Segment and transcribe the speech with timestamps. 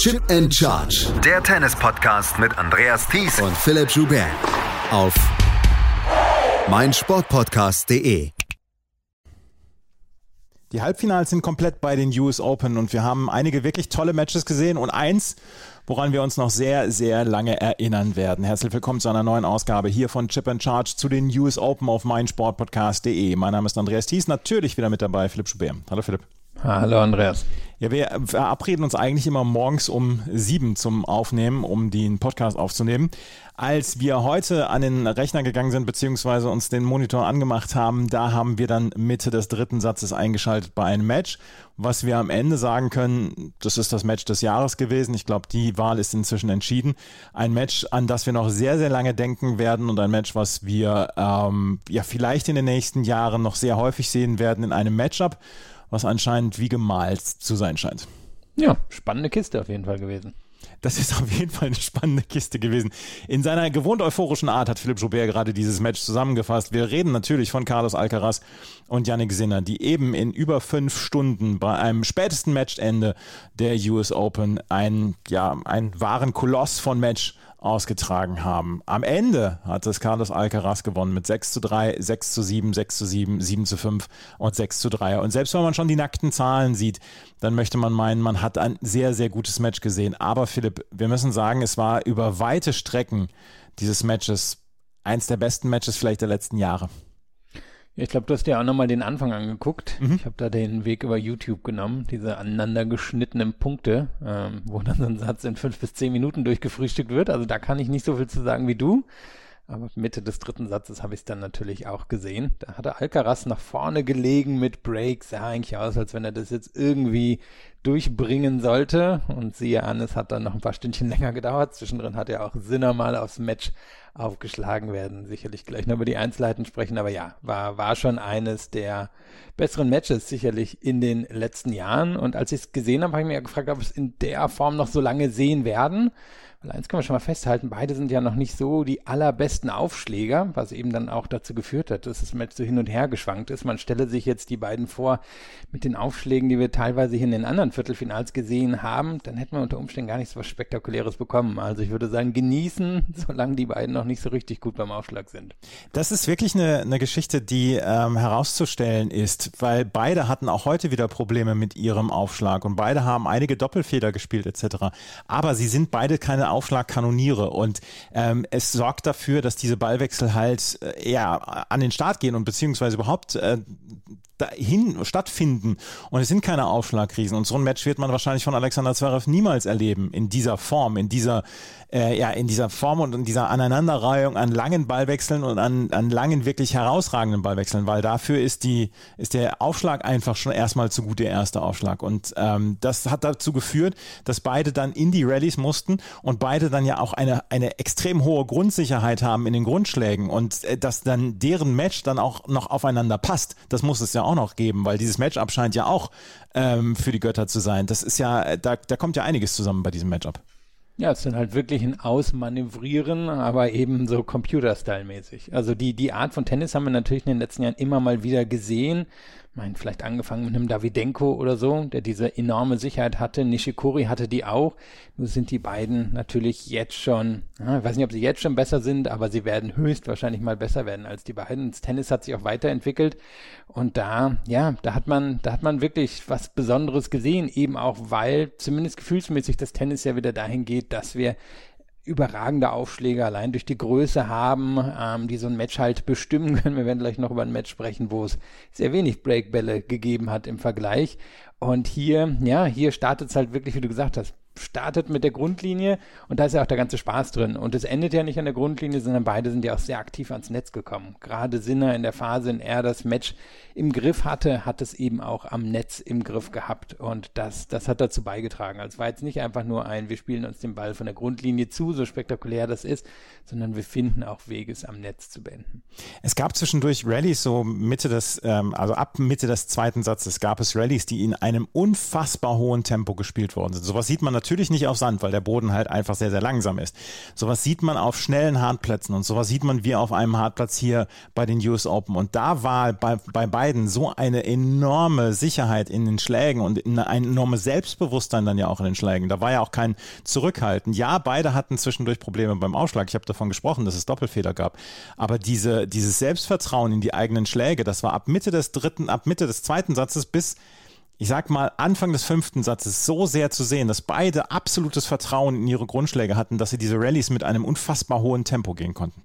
[0.00, 1.12] Chip and Charge.
[1.22, 4.30] Der Tennis-Podcast mit Andreas Thies und Philipp Joubert.
[4.90, 5.14] Auf
[6.70, 8.30] meinsportpodcast.de.
[10.72, 14.46] Die Halbfinals sind komplett bei den US Open und wir haben einige wirklich tolle Matches
[14.46, 15.36] gesehen und eins,
[15.86, 18.42] woran wir uns noch sehr, sehr lange erinnern werden.
[18.42, 21.90] Herzlich willkommen zu einer neuen Ausgabe hier von Chip and Charge zu den US Open
[21.90, 23.36] auf meinsportpodcast.de.
[23.36, 25.76] Mein Name ist Andreas Thies, natürlich wieder mit dabei Philipp Schubert.
[25.90, 26.22] Hallo Philipp.
[26.62, 27.46] Hallo Andreas.
[27.78, 33.10] Ja, wir verabreden uns eigentlich immer morgens um sieben zum Aufnehmen, um den Podcast aufzunehmen.
[33.56, 38.32] Als wir heute an den Rechner gegangen sind, beziehungsweise uns den Monitor angemacht haben, da
[38.32, 41.38] haben wir dann Mitte des dritten Satzes eingeschaltet bei einem Match.
[41.78, 45.14] Was wir am Ende sagen können, das ist das Match des Jahres gewesen.
[45.14, 46.94] Ich glaube, die Wahl ist inzwischen entschieden.
[47.32, 50.66] Ein Match, an das wir noch sehr, sehr lange denken werden und ein Match, was
[50.66, 54.94] wir ähm, ja vielleicht in den nächsten Jahren noch sehr häufig sehen werden in einem
[54.94, 55.38] Matchup
[55.90, 58.06] was anscheinend wie gemalt zu sein scheint.
[58.56, 60.34] Ja, spannende Kiste auf jeden Fall gewesen.
[60.82, 62.90] Das ist auf jeden Fall eine spannende Kiste gewesen.
[63.28, 66.72] In seiner gewohnt euphorischen Art hat Philipp Joubert gerade dieses Match zusammengefasst.
[66.72, 68.40] Wir reden natürlich von Carlos Alcaraz
[68.88, 73.14] und Yannick Sinner, die eben in über fünf Stunden bei einem spätesten Matchende
[73.54, 78.82] der US Open einen, ja, einen wahren Koloss von Match ausgetragen haben.
[78.86, 82.98] Am Ende hat es Carlos Alcaraz gewonnen mit 6 zu 3, 6 zu 7, 6
[82.98, 84.06] zu 7, 7 zu 5
[84.38, 85.20] und 6 zu 3.
[85.20, 87.00] Und selbst wenn man schon die nackten Zahlen sieht,
[87.40, 90.14] dann möchte man meinen, man hat ein sehr, sehr gutes Match gesehen.
[90.14, 93.28] Aber Philipp, wir müssen sagen, es war über weite Strecken
[93.78, 94.58] dieses Matches
[95.04, 96.88] eins der besten Matches vielleicht der letzten Jahre.
[97.96, 99.98] Ich glaube, du hast dir auch nochmal den Anfang angeguckt.
[100.00, 100.14] Mhm.
[100.14, 104.96] Ich habe da den Weg über YouTube genommen, diese aneinander geschnittenen Punkte, ähm, wo dann
[104.96, 107.30] so ein Satz in fünf bis zehn Minuten durchgefrühstückt wird.
[107.30, 109.04] Also da kann ich nicht so viel zu sagen wie du.
[109.70, 112.56] Aber Mitte des dritten Satzes habe ich es dann natürlich auch gesehen.
[112.58, 115.30] Da hatte Alcaraz nach vorne gelegen mit Breaks.
[115.30, 117.38] Sah eigentlich aus, als wenn er das jetzt irgendwie
[117.84, 119.20] durchbringen sollte.
[119.28, 121.74] Und siehe an, es hat dann noch ein paar Stündchen länger gedauert.
[121.76, 123.70] Zwischendrin hat er auch Sinner mal aufs Match
[124.12, 125.26] aufgeschlagen werden.
[125.26, 126.98] Sicherlich gleich noch über die Einzelheiten sprechen.
[126.98, 129.10] Aber ja, war, war schon eines der
[129.56, 132.16] besseren Matches sicherlich in den letzten Jahren.
[132.16, 134.48] Und als ich es gesehen habe, habe ich mir gefragt, ob wir es in der
[134.48, 136.10] Form noch so lange sehen werden.
[136.62, 139.70] Weil eins können wir schon mal festhalten, beide sind ja noch nicht so die allerbesten
[139.70, 143.08] Aufschläger, was eben dann auch dazu geführt hat, dass das Match so hin und her
[143.08, 143.64] geschwankt ist.
[143.64, 145.20] Man stelle sich jetzt die beiden vor
[145.72, 149.56] mit den Aufschlägen, die wir teilweise hier in den anderen Viertelfinals gesehen haben, dann hätten
[149.56, 151.58] wir unter Umständen gar nichts was Spektakuläres bekommen.
[151.58, 155.30] Also ich würde sagen, genießen, solange die beiden noch nicht so richtig gut beim Aufschlag
[155.30, 155.54] sind.
[155.94, 160.90] Das ist wirklich eine, eine Geschichte, die ähm, herauszustellen ist, weil beide hatten auch heute
[160.90, 164.92] wieder Probleme mit ihrem Aufschlag und beide haben einige Doppelfeder gespielt etc.
[165.26, 167.80] Aber sie sind beide keine Aufschlagkanoniere und
[168.12, 172.44] ähm, es sorgt dafür, dass diese Ballwechsel halt äh, eher an den Start gehen und
[172.44, 173.58] beziehungsweise überhaupt äh,
[174.40, 175.76] dahin stattfinden.
[176.10, 179.28] Und es sind keine Aufschlagkrisen und so ein Match wird man wahrscheinlich von Alexander Zverev
[179.30, 181.42] niemals erleben in dieser Form, in dieser
[181.92, 186.10] äh, ja in dieser Form und in dieser Aneinanderreihung an langen Ballwechseln und an, an
[186.10, 191.02] langen wirklich herausragenden Ballwechseln, weil dafür ist die ist der Aufschlag einfach schon erstmal zu
[191.02, 192.02] gut der erste Aufschlag.
[192.02, 193.94] Und ähm, das hat dazu geführt,
[194.24, 198.24] dass beide dann in die Rallyes mussten und beide dann ja auch eine eine extrem
[198.24, 202.68] hohe Grundsicherheit haben in den Grundschlägen und äh, dass dann deren Match dann auch noch
[202.68, 206.10] aufeinander passt, das muss es ja auch noch geben, weil dieses Matchup scheint ja auch
[206.54, 207.86] ähm, für die Götter zu sein.
[207.86, 210.40] Das ist ja, da, da kommt ja einiges zusammen bei diesem Matchup.
[211.00, 215.54] Ja, es dann halt wirklich ein Ausmanövrieren, aber eben so Computer-Style-mäßig.
[215.54, 218.22] Also die, die Art von Tennis haben wir natürlich in den letzten Jahren immer mal
[218.22, 219.06] wieder gesehen
[219.54, 223.44] meine, vielleicht angefangen mit einem Davidenko oder so, der diese enorme Sicherheit hatte.
[223.44, 224.76] Nishikori hatte die auch.
[225.16, 228.80] Nur sind die beiden natürlich jetzt schon, ich weiß nicht, ob sie jetzt schon besser
[228.80, 231.72] sind, aber sie werden höchstwahrscheinlich mal besser werden als die beiden.
[231.72, 233.16] Das Tennis hat sich auch weiterentwickelt
[233.66, 237.96] und da, ja, da hat man, da hat man wirklich was Besonderes gesehen, eben auch
[237.98, 241.34] weil zumindest gefühlsmäßig das Tennis ja wieder dahin geht, dass wir
[242.04, 246.76] überragende Aufschläge allein durch die Größe haben, ähm, die so ein Match halt bestimmen können.
[246.76, 248.38] Wir werden gleich noch über ein Match sprechen, wo es
[248.72, 251.18] sehr wenig Breakbälle gegeben hat im Vergleich.
[251.58, 255.30] Und hier, ja, hier startet es halt wirklich, wie du gesagt hast, startet mit der
[255.30, 255.98] Grundlinie
[256.28, 257.56] und da ist ja auch der ganze Spaß drin.
[257.56, 260.30] Und es endet ja nicht an der Grundlinie, sondern beide sind ja auch sehr aktiv
[260.30, 261.16] ans Netz gekommen.
[261.20, 263.34] Gerade Sinner in der Phase, in er das Match
[263.74, 266.94] im Griff hatte, hat es eben auch am Netz im Griff gehabt.
[266.94, 268.80] Und das, das hat dazu beigetragen.
[268.80, 271.14] Also es war jetzt nicht einfach nur ein, wir spielen uns den Ball von der
[271.14, 273.06] Grundlinie zu, so spektakulär das ist,
[273.44, 275.82] sondern wir finden auch Wege, es am Netz zu beenden.
[276.22, 280.60] Es gab zwischendurch Rallyes, so Mitte des, ähm, also ab Mitte des zweiten Satzes gab
[280.60, 283.84] es Rallyes, die in einem unfassbar hohen Tempo gespielt worden sind.
[283.84, 286.40] Sowas sieht man natürlich natürlich nicht auf Sand, weil der Boden halt einfach sehr, sehr
[286.40, 286.96] langsam ist.
[287.36, 291.06] Sowas sieht man auf schnellen Hartplätzen und sowas sieht man wie auf einem Hartplatz hier
[291.36, 292.16] bei den US Open.
[292.16, 297.24] Und da war bei, bei beiden so eine enorme Sicherheit in den Schlägen und ein
[297.24, 299.28] enormes Selbstbewusstsein dann ja auch in den Schlägen.
[299.28, 299.94] Da war ja auch kein
[300.24, 300.94] Zurückhalten.
[300.94, 303.08] Ja, beide hatten zwischendurch Probleme beim Ausschlag.
[303.08, 304.76] Ich habe davon gesprochen, dass es Doppelfehler gab.
[305.16, 309.26] Aber diese, dieses Selbstvertrauen in die eigenen Schläge, das war ab Mitte des dritten, ab
[309.26, 310.56] Mitte des zweiten Satzes bis
[311.20, 315.54] ich sag mal, Anfang des fünften Satzes so sehr zu sehen, dass beide absolutes Vertrauen
[315.54, 319.22] in ihre Grundschläge hatten, dass sie diese Rallyes mit einem unfassbar hohen Tempo gehen konnten.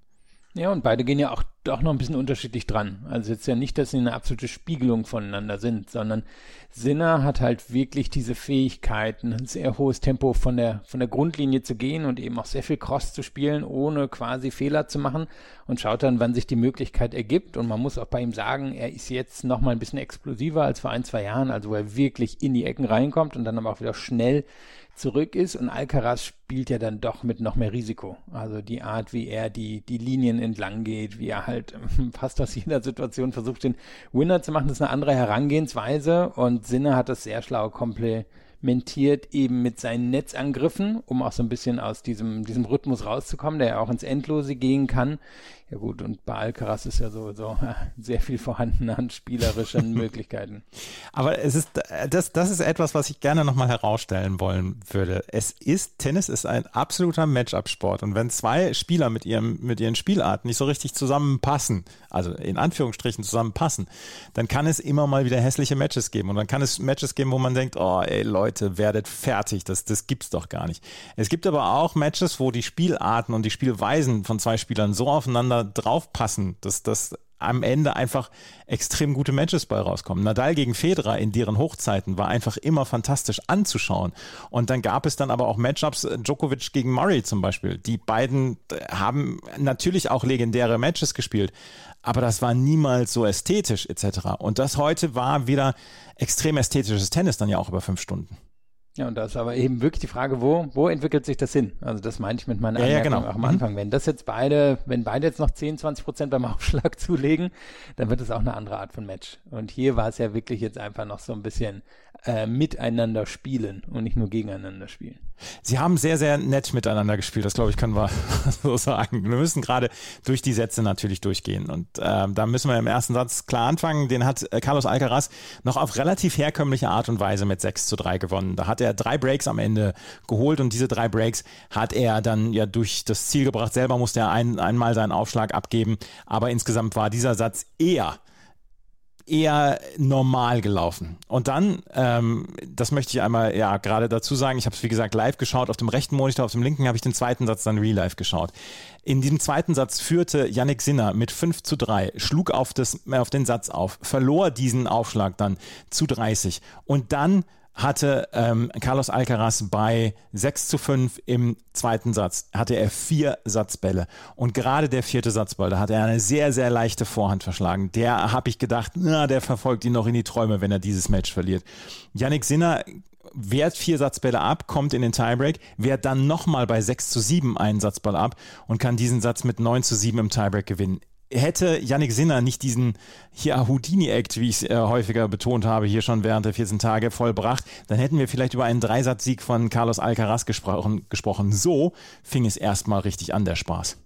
[0.56, 3.06] Ja, und beide gehen ja auch doch noch ein bisschen unterschiedlich dran.
[3.10, 6.24] Also jetzt ja nicht, dass sie eine absolute Spiegelung voneinander sind, sondern
[6.72, 11.64] Sinner hat halt wirklich diese Fähigkeiten, ein sehr hohes Tempo von der, von der Grundlinie
[11.64, 15.28] zu gehen und eben auch sehr viel Cross zu spielen, ohne quasi Fehler zu machen
[15.68, 17.58] und schaut dann, wann sich die Möglichkeit ergibt.
[17.58, 20.64] Und man muss auch bei ihm sagen, er ist jetzt noch mal ein bisschen explosiver
[20.64, 23.58] als vor ein, zwei Jahren, also wo er wirklich in die Ecken reinkommt und dann
[23.58, 24.44] aber auch wieder schnell
[24.96, 28.18] zurück ist und Alcaraz spielt ja dann doch mit noch mehr Risiko.
[28.32, 31.55] Also die Art, wie er die, die Linien entlang geht, wie er halt
[32.18, 33.76] fast aus jeder Situation versucht, den
[34.12, 39.34] Winner zu machen, das ist eine andere Herangehensweise und Sinne hat das sehr schlau komplementiert
[39.34, 43.70] eben mit seinen Netzangriffen, um auch so ein bisschen aus diesem, diesem Rhythmus rauszukommen, der
[43.70, 45.20] ja auch ins Endlose gehen kann.
[45.72, 47.58] Ja gut, und bei Alcaraz ist ja sowieso
[47.98, 50.64] sehr viel vorhanden an spielerischen Möglichkeiten.
[51.12, 51.70] Aber es ist,
[52.08, 55.24] das, das ist etwas, was ich gerne nochmal herausstellen wollen würde.
[55.28, 58.04] Es ist, Tennis ist ein absoluter Matchup-Sport.
[58.04, 62.58] Und wenn zwei Spieler mit ihrem, mit ihren Spielarten nicht so richtig zusammenpassen, also in
[62.58, 63.88] Anführungsstrichen zusammenpassen,
[64.34, 66.30] dann kann es immer mal wieder hässliche Matches geben.
[66.30, 69.64] Und dann kann es Matches geben, wo man denkt, oh ey Leute, werdet fertig.
[69.64, 70.84] Das, das gibt's doch gar nicht.
[71.16, 75.08] Es gibt aber auch Matches, wo die Spielarten und die Spielweisen von zwei Spielern so
[75.08, 78.32] aufeinander aufeinander draufpassen, dass das am Ende einfach
[78.66, 80.24] extrem gute Matches bei rauskommen.
[80.24, 84.14] Nadal gegen Federer in deren Hochzeiten war einfach immer fantastisch anzuschauen.
[84.50, 87.78] Und dann gab es dann aber auch Matchups, äh, Djokovic gegen Murray zum Beispiel.
[87.78, 91.52] Die beiden äh, haben natürlich auch legendäre Matches gespielt,
[92.02, 94.40] aber das war niemals so ästhetisch etc.
[94.40, 95.76] Und das heute war wieder
[96.16, 98.38] extrem ästhetisches Tennis dann ja auch über fünf Stunden.
[98.98, 101.74] Ja, und da ist aber eben wirklich die Frage, wo, wo entwickelt sich das hin?
[101.82, 103.30] Also das meinte ich mit meiner ja, Anmerkung ja, genau.
[103.30, 103.48] auch am mhm.
[103.48, 103.76] Anfang.
[103.76, 107.52] Wenn das jetzt beide, wenn beide jetzt noch 10, 20 Prozent beim Aufschlag zulegen,
[107.98, 109.40] dann wird es auch eine andere Art von Match.
[109.52, 111.82] Und hier war es ja wirklich jetzt einfach noch so ein bisschen
[112.26, 115.20] äh, miteinander spielen und nicht nur gegeneinander spielen.
[115.62, 118.10] Sie haben sehr, sehr nett miteinander gespielt, das glaube ich, können wir
[118.64, 119.24] so sagen.
[119.24, 119.90] Wir müssen gerade
[120.26, 121.70] durch die Sätze natürlich durchgehen.
[121.70, 124.08] Und äh, da müssen wir im ersten Satz klar anfangen.
[124.08, 125.30] Den hat äh, Carlos Alcaraz
[125.64, 128.56] noch auf relativ herkömmliche Art und Weise mit 6 zu 3 gewonnen.
[128.56, 129.94] Da hat er drei Breaks am Ende
[130.28, 133.74] geholt und diese drei Breaks hat er dann ja durch das Ziel gebracht.
[133.74, 135.98] Selber musste er ein, einmal seinen Aufschlag abgeben.
[136.26, 138.20] Aber insgesamt war dieser Satz eher
[139.28, 141.18] eher normal gelaufen.
[141.28, 144.88] Und dann, ähm, das möchte ich einmal ja gerade dazu sagen, ich habe es wie
[144.88, 147.64] gesagt live geschaut, auf dem rechten Monitor, auf dem linken habe ich den zweiten Satz
[147.64, 148.52] dann real live geschaut.
[149.04, 153.30] In diesem zweiten Satz führte Yannick Sinner mit 5 zu 3, schlug auf, das, auf
[153.30, 155.58] den Satz auf, verlor diesen Aufschlag dann
[155.90, 157.46] zu 30 und dann
[157.76, 164.08] hatte ähm, Carlos Alcaraz bei 6 zu 5 im zweiten Satz, hatte er vier Satzbälle.
[164.36, 167.92] Und gerade der vierte Satzball, da hat er eine sehr, sehr leichte Vorhand verschlagen.
[167.92, 171.10] Der habe ich gedacht, na, der verfolgt ihn noch in die Träume, wenn er dieses
[171.10, 171.64] Match verliert.
[172.14, 172.84] Yannick Sinner
[173.34, 177.58] wehrt vier Satzbälle ab, kommt in den Tiebreak, wehrt dann nochmal bei 6 zu 7
[177.58, 178.38] einen Satzball ab
[178.68, 181.02] und kann diesen Satz mit 9 zu 7 im Tiebreak gewinnen
[181.32, 182.94] hätte Yannick Sinner nicht diesen
[183.32, 187.12] hier Houdini-Act, wie ich es äh, häufiger betont habe, hier schon während der 14 Tage
[187.12, 191.06] vollbracht, dann hätten wir vielleicht über einen Dreisatzsieg von Carlos Alcaraz gesprochen.
[191.10, 191.52] gesprochen.
[191.52, 193.98] So fing es erstmal richtig an, der Spaß.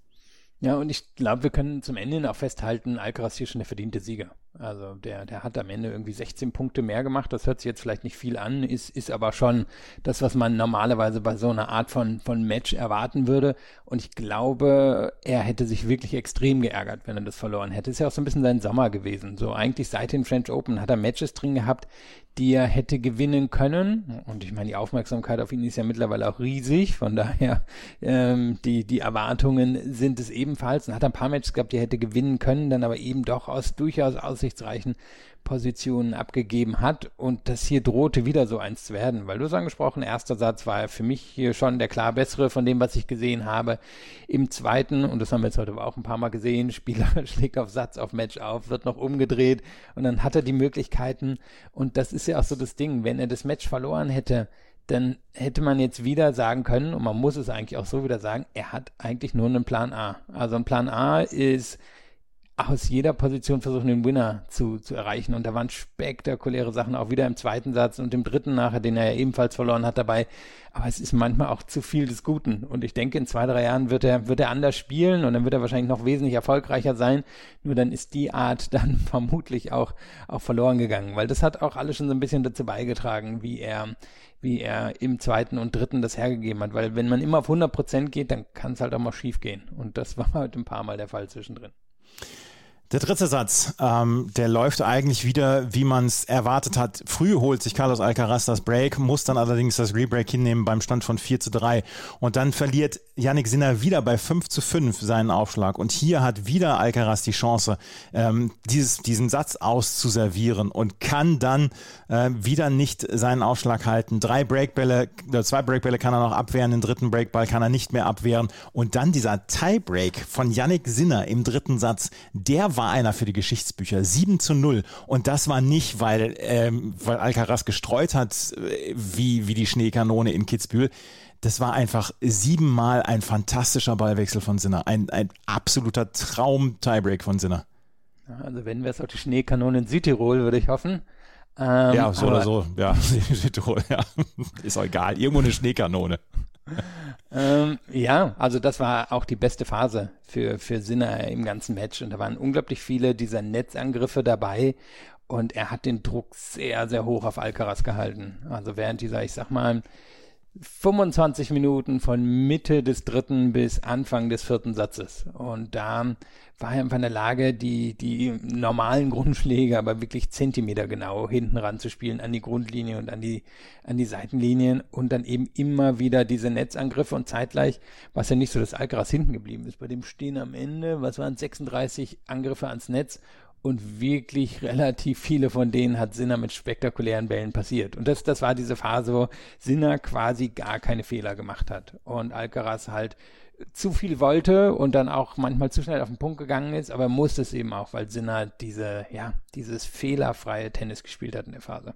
[0.61, 3.99] Ja, und ich glaube, wir können zum Ende auch festhalten, Alcaraz hier schon der verdiente
[3.99, 4.35] Sieger.
[4.59, 7.31] Also der, der hat am Ende irgendwie 16 Punkte mehr gemacht.
[7.31, 9.65] Das hört sich jetzt vielleicht nicht viel an, ist, ist aber schon
[10.03, 13.55] das, was man normalerweise bei so einer Art von, von Match erwarten würde.
[13.85, 17.89] Und ich glaube, er hätte sich wirklich extrem geärgert, wenn er das verloren hätte.
[17.89, 19.37] Ist ja auch so ein bisschen sein Sommer gewesen.
[19.37, 21.87] So eigentlich seit den French Open hat er Matches drin gehabt,
[22.37, 24.21] die er hätte gewinnen können.
[24.25, 26.95] Und ich meine, die Aufmerksamkeit auf ihn ist ja mittlerweile auch riesig.
[26.95, 27.65] Von daher,
[28.01, 30.87] ähm, die, die Erwartungen sind es ebenfalls.
[30.87, 33.49] Und hat ein paar Matches gehabt, die er hätte gewinnen können, dann aber eben doch
[33.49, 34.15] aus durchaus
[34.49, 34.95] aussichtsreichen
[35.43, 39.53] Positionen abgegeben hat und das hier drohte wieder so eins zu werden, weil du es
[39.53, 43.07] angesprochen, erster Satz war für mich hier schon der klar bessere von dem, was ich
[43.07, 43.79] gesehen habe.
[44.27, 47.57] Im zweiten, und das haben wir jetzt heute auch ein paar Mal gesehen, Spieler schlägt
[47.57, 49.63] auf Satz, auf Match auf, wird noch umgedreht
[49.95, 51.39] und dann hat er die Möglichkeiten
[51.71, 54.49] und das ist ja auch so das Ding, wenn er das Match verloren hätte,
[54.87, 58.17] dann hätte man jetzt wieder sagen können, und man muss es eigentlich auch so wieder
[58.17, 60.19] sagen, er hat eigentlich nur einen Plan A.
[60.33, 61.77] Also ein Plan A ist
[62.67, 65.33] aus jeder Position versuchen, den Winner zu, zu erreichen.
[65.33, 68.97] Und da waren spektakuläre Sachen auch wieder im zweiten Satz und im dritten nachher, den
[68.97, 70.27] er ja ebenfalls verloren hat dabei.
[70.73, 72.63] Aber es ist manchmal auch zu viel des Guten.
[72.63, 75.43] Und ich denke, in zwei, drei Jahren wird er, wird er anders spielen und dann
[75.43, 77.23] wird er wahrscheinlich noch wesentlich erfolgreicher sein.
[77.63, 79.93] Nur dann ist die Art dann vermutlich auch,
[80.27, 83.59] auch verloren gegangen, weil das hat auch alles schon so ein bisschen dazu beigetragen, wie
[83.59, 83.95] er,
[84.41, 86.73] wie er im zweiten und dritten das hergegeben hat.
[86.73, 89.39] Weil wenn man immer auf 100 Prozent geht, dann kann es halt auch mal schief
[89.39, 89.63] gehen.
[89.77, 91.71] Und das war heute ein paar Mal der Fall zwischendrin.
[92.91, 97.03] Der dritte Satz, ähm, der läuft eigentlich wieder, wie man es erwartet hat.
[97.05, 101.03] Früh holt sich Carlos Alcaraz das Break, muss dann allerdings das Rebreak hinnehmen beim Stand
[101.03, 101.83] von 4 zu 3.
[102.19, 105.77] Und dann verliert Yannick Sinner wieder bei 5 zu 5 seinen Aufschlag.
[105.77, 107.77] Und hier hat wieder Alcaraz die Chance,
[108.11, 111.69] ähm, dieses, diesen Satz auszuservieren und kann dann
[112.07, 114.19] äh, wieder nicht seinen Aufschlag halten.
[114.19, 117.93] Drei Breakbälle, äh, zwei Breakbälle kann er noch abwehren, den dritten Breakball kann er nicht
[117.93, 118.47] mehr abwehren.
[118.73, 123.33] Und dann dieser Tiebreak von Yannick Sinner im dritten Satz, der war einer für die
[123.33, 124.03] Geschichtsbücher.
[124.03, 124.83] 7 zu 0.
[125.07, 130.31] Und das war nicht, weil, ähm, weil Alcaraz gestreut hat, äh, wie, wie die Schneekanone
[130.31, 130.89] in Kitzbühel.
[131.41, 134.87] Das war einfach siebenmal ein fantastischer Ballwechsel von Sinner.
[134.87, 137.65] Ein, ein absoluter Traum-Tiebreak von Sinner.
[138.43, 141.01] Also wenn wir es auf die Schneekanone in Südtirol, würde ich hoffen.
[141.57, 142.65] Ähm, ja, so oder so.
[142.77, 142.93] Ja,
[143.31, 144.05] Südtirol, ja.
[144.63, 145.17] Ist auch egal.
[145.17, 146.19] Irgendwo eine Schneekanone
[147.31, 152.01] ähm, ja, also das war auch die beste Phase für, für Sinner im ganzen Match
[152.01, 154.75] und da waren unglaublich viele dieser Netzangriffe dabei
[155.27, 158.39] und er hat den Druck sehr, sehr hoch auf Alcaraz gehalten.
[158.49, 159.83] Also während dieser, ich sag mal,
[160.61, 165.25] 25 Minuten von Mitte des dritten bis Anfang des vierten Satzes.
[165.33, 166.15] Und da
[166.57, 171.57] war er einfach in der Lage, die, die normalen Grundschläge aber wirklich Zentimeter genau hinten
[171.57, 173.43] ranzuspielen an die Grundlinie und an die,
[173.85, 177.79] an die Seitenlinien und dann eben immer wieder diese Netzangriffe und zeitgleich
[178.13, 179.79] war es ja nicht so, dass Alcaraz hinten geblieben ist.
[179.79, 183.21] Bei dem stehen am Ende, was waren 36 Angriffe ans Netz
[183.61, 187.95] und wirklich relativ viele von denen hat Sinner mit spektakulären Bällen passiert.
[187.95, 192.31] Und das, das war diese Phase, wo Sinner quasi gar keine Fehler gemacht hat und
[192.31, 193.15] Alcaraz halt
[193.73, 197.09] zu viel wollte und dann auch manchmal zu schnell auf den Punkt gegangen ist, aber
[197.09, 201.61] musste es eben auch, weil Sinner diese, ja, dieses fehlerfreie Tennis gespielt hat in der
[201.61, 201.93] Phase.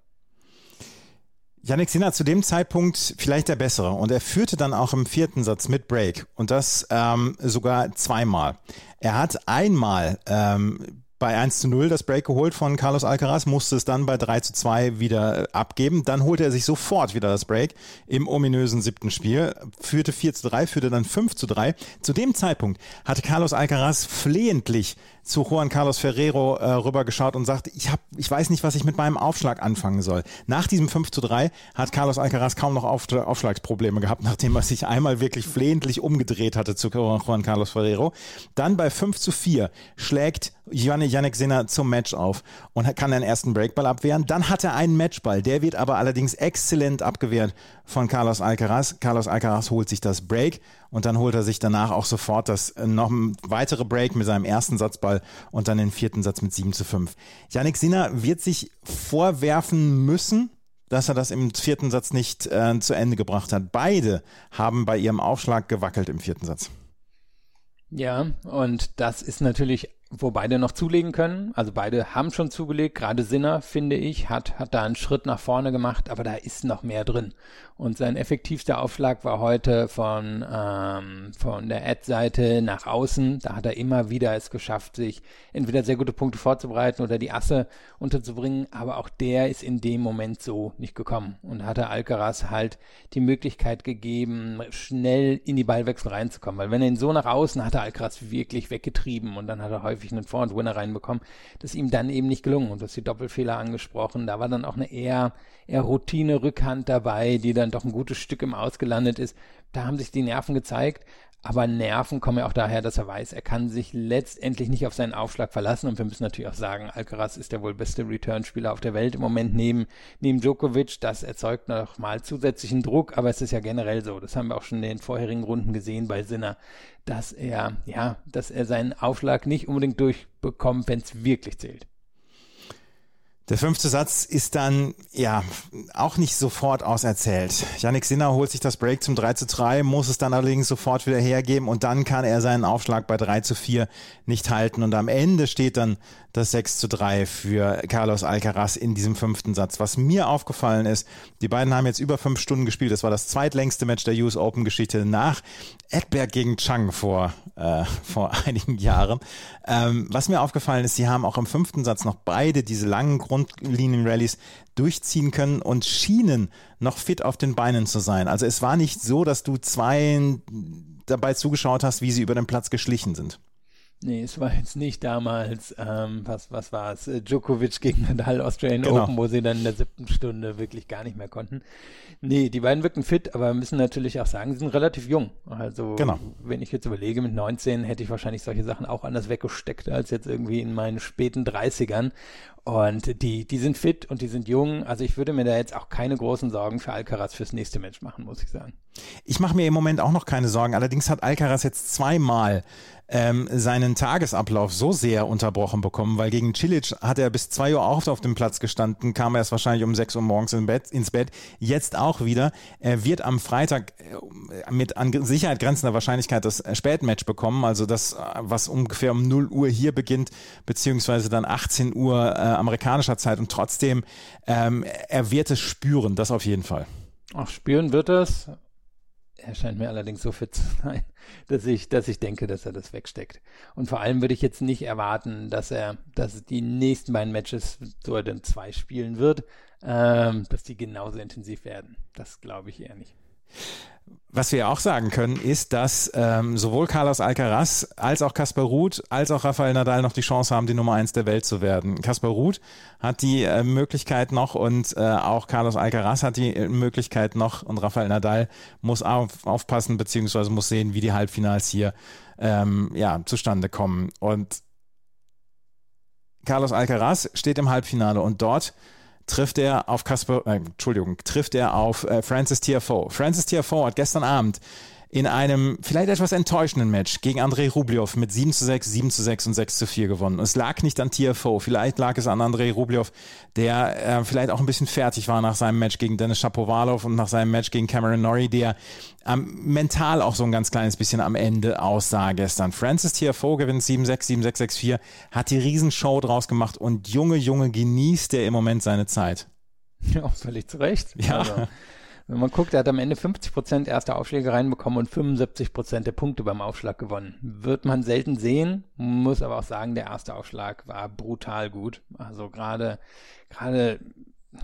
[1.65, 5.46] Yannick Sinner zu dem Zeitpunkt vielleicht der bessere und er führte dann auch im vierten
[5.46, 8.58] Satz mit Break und das ähm, sogar zweimal.
[9.00, 13.77] Er hat einmal ähm, bei 1 zu 0 das Break geholt von Carlos Alcaraz, musste
[13.77, 16.03] es dann bei 3 zu 2 wieder äh, abgeben.
[16.03, 17.75] Dann holte er sich sofort wieder das Break
[18.08, 21.75] im ominösen siebten Spiel, führte 4 zu 3, führte dann 5 zu 3.
[22.01, 27.68] Zu dem Zeitpunkt hatte Carlos Alcaraz flehentlich zu Juan Carlos Ferrero äh, rübergeschaut und sagt,
[27.74, 30.24] ich, hab, ich weiß nicht, was ich mit meinem Aufschlag anfangen soll.
[30.48, 34.62] Nach diesem 5 zu 3 hat Carlos Alcaraz kaum noch Auf, Aufschlagsprobleme gehabt, nachdem er
[34.62, 38.12] sich einmal wirklich flehentlich umgedreht hatte zu Juan Carlos Ferrero.
[38.56, 43.53] Dann bei 5 zu 4 schlägt Yannick Sinner zum Match auf und kann den ersten
[43.53, 44.25] Breakball abwehren.
[44.25, 47.53] Dann hat er einen Matchball, der wird aber allerdings exzellent abgewehrt
[47.86, 49.00] von Carlos Alcaraz.
[49.00, 52.72] Carlos Alcaraz holt sich das Break und dann holt er sich danach auch sofort das
[52.72, 53.12] äh, noch
[53.42, 57.15] weitere Break mit seinem ersten Satzball und dann den vierten Satz mit 7 zu 5.
[57.50, 60.50] Yannick Sinner wird sich vorwerfen müssen,
[60.89, 63.72] dass er das im vierten Satz nicht äh, zu Ende gebracht hat.
[63.72, 66.70] Beide haben bei ihrem Aufschlag gewackelt im vierten Satz.
[67.96, 71.51] Ja, und das ist natürlich wo beide noch zulegen können.
[71.55, 72.96] Also beide haben schon zugelegt.
[72.96, 76.63] Gerade Sinner, finde ich, hat, hat da einen Schritt nach vorne gemacht, aber da ist
[76.63, 77.34] noch mehr drin.
[77.75, 83.39] Und sein effektivster Aufschlag war heute von, ähm, von der Ad-Seite nach außen.
[83.39, 87.32] Da hat er immer wieder es geschafft, sich entweder sehr gute Punkte vorzubereiten oder die
[87.32, 88.68] Asse unterzubringen.
[88.70, 91.38] Aber auch der ist in dem Moment so nicht gekommen.
[91.42, 92.77] Und hatte Alcaraz halt
[93.13, 96.60] die Möglichkeit gegeben, schnell in die Ballwechsel reinzukommen.
[96.60, 99.84] Weil wenn er ihn so nach außen hatte, Alcaraz wirklich weggetrieben und dann hat er
[99.84, 101.24] häufig einen Vor- und Winner reinbekommen.
[101.60, 102.70] Das ist ihm dann eben nicht gelungen.
[102.70, 104.27] Und du hast die Doppelfehler angesprochen.
[104.27, 105.34] Da war dann auch eine eher,
[105.65, 109.36] eher Routine-Rückhand dabei, die dann doch ein gutes Stück im Ausgelandet ist.
[109.72, 111.06] Da haben sich die Nerven gezeigt.
[111.46, 114.94] Aber Nerven kommen ja auch daher, dass er weiß, er kann sich letztendlich nicht auf
[114.94, 115.89] seinen Aufschlag verlassen.
[115.89, 119.15] Und wir müssen natürlich auch sagen, Alcaraz ist der wohl beste Return-Spieler auf der Welt
[119.15, 119.88] im Moment neben,
[120.22, 121.01] neben Djokovic.
[121.01, 123.18] Das erzeugt noch mal zusätzlichen Druck.
[123.18, 124.22] Aber es ist ja generell so.
[124.22, 126.58] Das haben wir auch schon in den vorherigen Runden gesehen bei Sinner,
[127.03, 131.88] dass er, ja, dass er seinen Aufschlag nicht unbedingt durchbekommt, wenn es wirklich zählt.
[133.50, 135.44] Der fünfte Satz ist dann, ja,
[135.94, 137.66] auch nicht sofort auserzählt.
[137.80, 141.06] Yannick Sinner holt sich das Break zum 3 zu 3, muss es dann allerdings sofort
[141.08, 143.90] wieder hergeben und dann kann er seinen Aufschlag bei 3 zu 4
[144.26, 145.98] nicht halten und am Ende steht dann
[146.34, 149.80] das 6 zu 3 für Carlos Alcaraz in diesem fünften Satz.
[149.80, 151.08] Was mir aufgefallen ist,
[151.42, 152.92] die beiden haben jetzt über fünf Stunden gespielt.
[152.92, 155.42] Das war das zweitlängste Match der US Open Geschichte nach
[155.92, 159.20] Edberg gegen Chang vor, äh, vor einigen Jahren.
[159.68, 163.20] Ähm, was mir aufgefallen ist, sie haben auch im fünften Satz noch beide diese langen
[163.38, 164.38] Grundlinien-Rallies
[164.75, 166.50] durchziehen können und schienen
[166.80, 168.28] noch fit auf den Beinen zu sein.
[168.28, 170.40] Also es war nicht so, dass du zwei
[171.06, 173.40] dabei zugeschaut hast, wie sie über den Platz geschlichen sind.
[174.03, 178.41] Nee, es war jetzt nicht damals, ähm, was, was war es, äh, Djokovic gegen Nadal
[178.41, 179.03] Australian genau.
[179.03, 181.62] Open, wo sie dann in der siebten Stunde wirklich gar nicht mehr konnten.
[182.22, 185.31] Nee, die beiden wirken fit, aber müssen natürlich auch sagen, sie sind relativ jung.
[185.45, 186.19] Also, genau.
[186.41, 190.10] wenn ich jetzt überlege, mit 19 hätte ich wahrscheinlich solche Sachen auch anders weggesteckt als
[190.10, 192.12] jetzt irgendwie in meinen späten 30ern.
[192.65, 194.83] Und die, die sind fit und die sind jung.
[194.83, 198.01] Also ich würde mir da jetzt auch keine großen Sorgen für Alcaraz fürs nächste Match
[198.01, 198.72] machen, muss ich sagen.
[199.25, 200.74] Ich mache mir im Moment auch noch keine Sorgen.
[200.74, 202.63] Allerdings hat Alcaraz jetzt zweimal
[203.13, 207.86] ähm, seinen Tagesablauf so sehr unterbrochen bekommen, weil gegen Cilic hat er bis zwei Uhr
[207.86, 211.12] auch auf dem Platz gestanden, kam erst wahrscheinlich um sechs Uhr morgens ins Bett, ins
[211.12, 211.29] Bett.
[211.60, 212.51] Jetzt auch wieder.
[212.79, 218.15] Er wird am Freitag äh, mit an Sicherheit grenzender Wahrscheinlichkeit das Spätmatch bekommen, also das,
[218.39, 220.32] was ungefähr um 0 Uhr hier beginnt,
[220.65, 223.38] beziehungsweise dann 18 Uhr äh, amerikanischer Zeit.
[223.38, 224.03] Und trotzdem,
[224.48, 226.88] ähm, er wird es spüren, das auf jeden Fall.
[227.36, 228.50] Auch spüren wird es.
[229.46, 231.04] Er scheint mir allerdings so fit zu sein,
[231.48, 233.42] dass ich, dass ich denke, dass er das wegsteckt.
[233.76, 237.78] Und vor allem würde ich jetzt nicht erwarten, dass er, dass die nächsten beiden Matches,
[238.04, 239.44] so er denn zwei spielen wird,
[239.84, 241.98] ähm, dass die genauso intensiv werden.
[242.14, 243.16] Das glaube ich eher nicht.
[244.36, 249.03] Was wir auch sagen können, ist, dass ähm, sowohl Carlos Alcaraz als auch Kaspar Ruth
[249.12, 252.01] als auch Rafael Nadal noch die Chance haben, die Nummer eins der Welt zu werden.
[252.01, 252.60] Kaspar Ruth
[253.00, 257.62] hat die äh, Möglichkeit noch und äh, auch Carlos Alcaraz hat die äh, Möglichkeit noch
[257.62, 258.50] und Rafael Nadal
[258.81, 261.93] muss auf, aufpassen beziehungsweise muss sehen, wie die Halbfinals hier
[262.39, 264.10] ähm, ja, zustande kommen.
[264.19, 264.63] Und
[266.43, 268.74] Carlos Alcaraz steht im Halbfinale und dort
[269.27, 273.10] trifft er auf Kasper, äh, Entschuldigung, trifft er auf äh, Francis Tiafoe.
[273.10, 274.60] Francis Tiafoe hat gestern Abend
[275.13, 279.22] in einem vielleicht etwas enttäuschenden Match gegen Andrei Rublev mit 7 zu 6, 7 zu
[279.22, 280.39] 6 und 6 zu 4 gewonnen.
[280.39, 283.12] Es lag nicht an TFO, vielleicht lag es an Andrei Rublev,
[283.55, 287.13] der äh, vielleicht auch ein bisschen fertig war nach seinem Match gegen Dennis Shapovalov und
[287.13, 288.75] nach seinem Match gegen Cameron Norrie, der
[289.27, 292.72] ähm, mental auch so ein ganz kleines bisschen am Ende aussah gestern.
[292.72, 298.34] Francis TFO gewinnt 7-6, 7-6, 6-4, hat die Riesenshow draus gemacht und Junge, Junge, genießt
[298.34, 299.48] er im Moment seine Zeit.
[300.12, 301.13] Ja, völlig zu Recht.
[301.17, 301.38] Ja.
[301.38, 301.67] Also
[302.27, 306.08] wenn man guckt, er hat am Ende 50 Prozent erste Aufschläge reinbekommen und 75 Prozent
[306.08, 307.38] der Punkte beim Aufschlag gewonnen.
[307.42, 312.01] Wird man selten sehen, muss aber auch sagen, der erste Aufschlag war brutal gut.
[312.18, 313.00] Also gerade,
[313.50, 314.00] gerade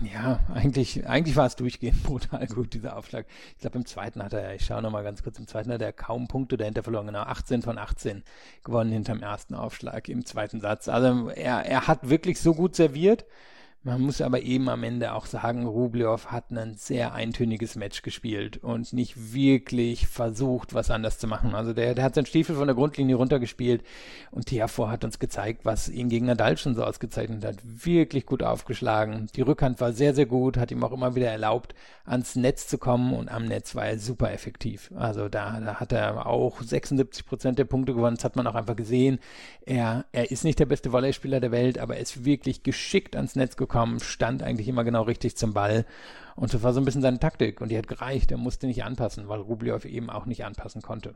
[0.02, 3.26] ja, eigentlich, eigentlich war es durchgehend brutal gut, dieser Aufschlag.
[3.54, 5.92] Ich glaube, im zweiten hat er, ich schaue nochmal ganz kurz, im zweiten hat er
[5.92, 8.22] kaum Punkte dahinter verloren, genau, 18 von 18
[8.64, 10.88] gewonnen hinterm ersten Aufschlag im zweiten Satz.
[10.88, 13.26] Also er, er hat wirklich so gut serviert,
[13.82, 18.58] man muss aber eben am Ende auch sagen, Rublev hat ein sehr eintöniges Match gespielt
[18.58, 21.54] und nicht wirklich versucht, was anders zu machen.
[21.54, 23.82] Also der, der hat seinen Stiefel von der Grundlinie runtergespielt
[24.32, 27.56] und Tiafoe hat uns gezeigt, was ihn gegen Nadal schon so ausgezeichnet hat.
[27.62, 29.28] Wirklich gut aufgeschlagen.
[29.34, 32.76] Die Rückhand war sehr, sehr gut, hat ihm auch immer wieder erlaubt, ans Netz zu
[32.76, 34.92] kommen und am Netz war er super effektiv.
[34.94, 38.16] Also da, da hat er auch 76 Prozent der Punkte gewonnen.
[38.16, 39.20] Das hat man auch einfach gesehen.
[39.64, 43.36] Er, er ist nicht der beste Volleyspieler der Welt, aber er ist wirklich geschickt ans
[43.36, 45.86] Netz gekommen bekommen, stand eigentlich immer genau richtig zum Ball.
[46.34, 48.30] Und das war so ein bisschen seine Taktik und die hat gereicht.
[48.30, 51.14] Er musste nicht anpassen, weil Rublev eben auch nicht anpassen konnte.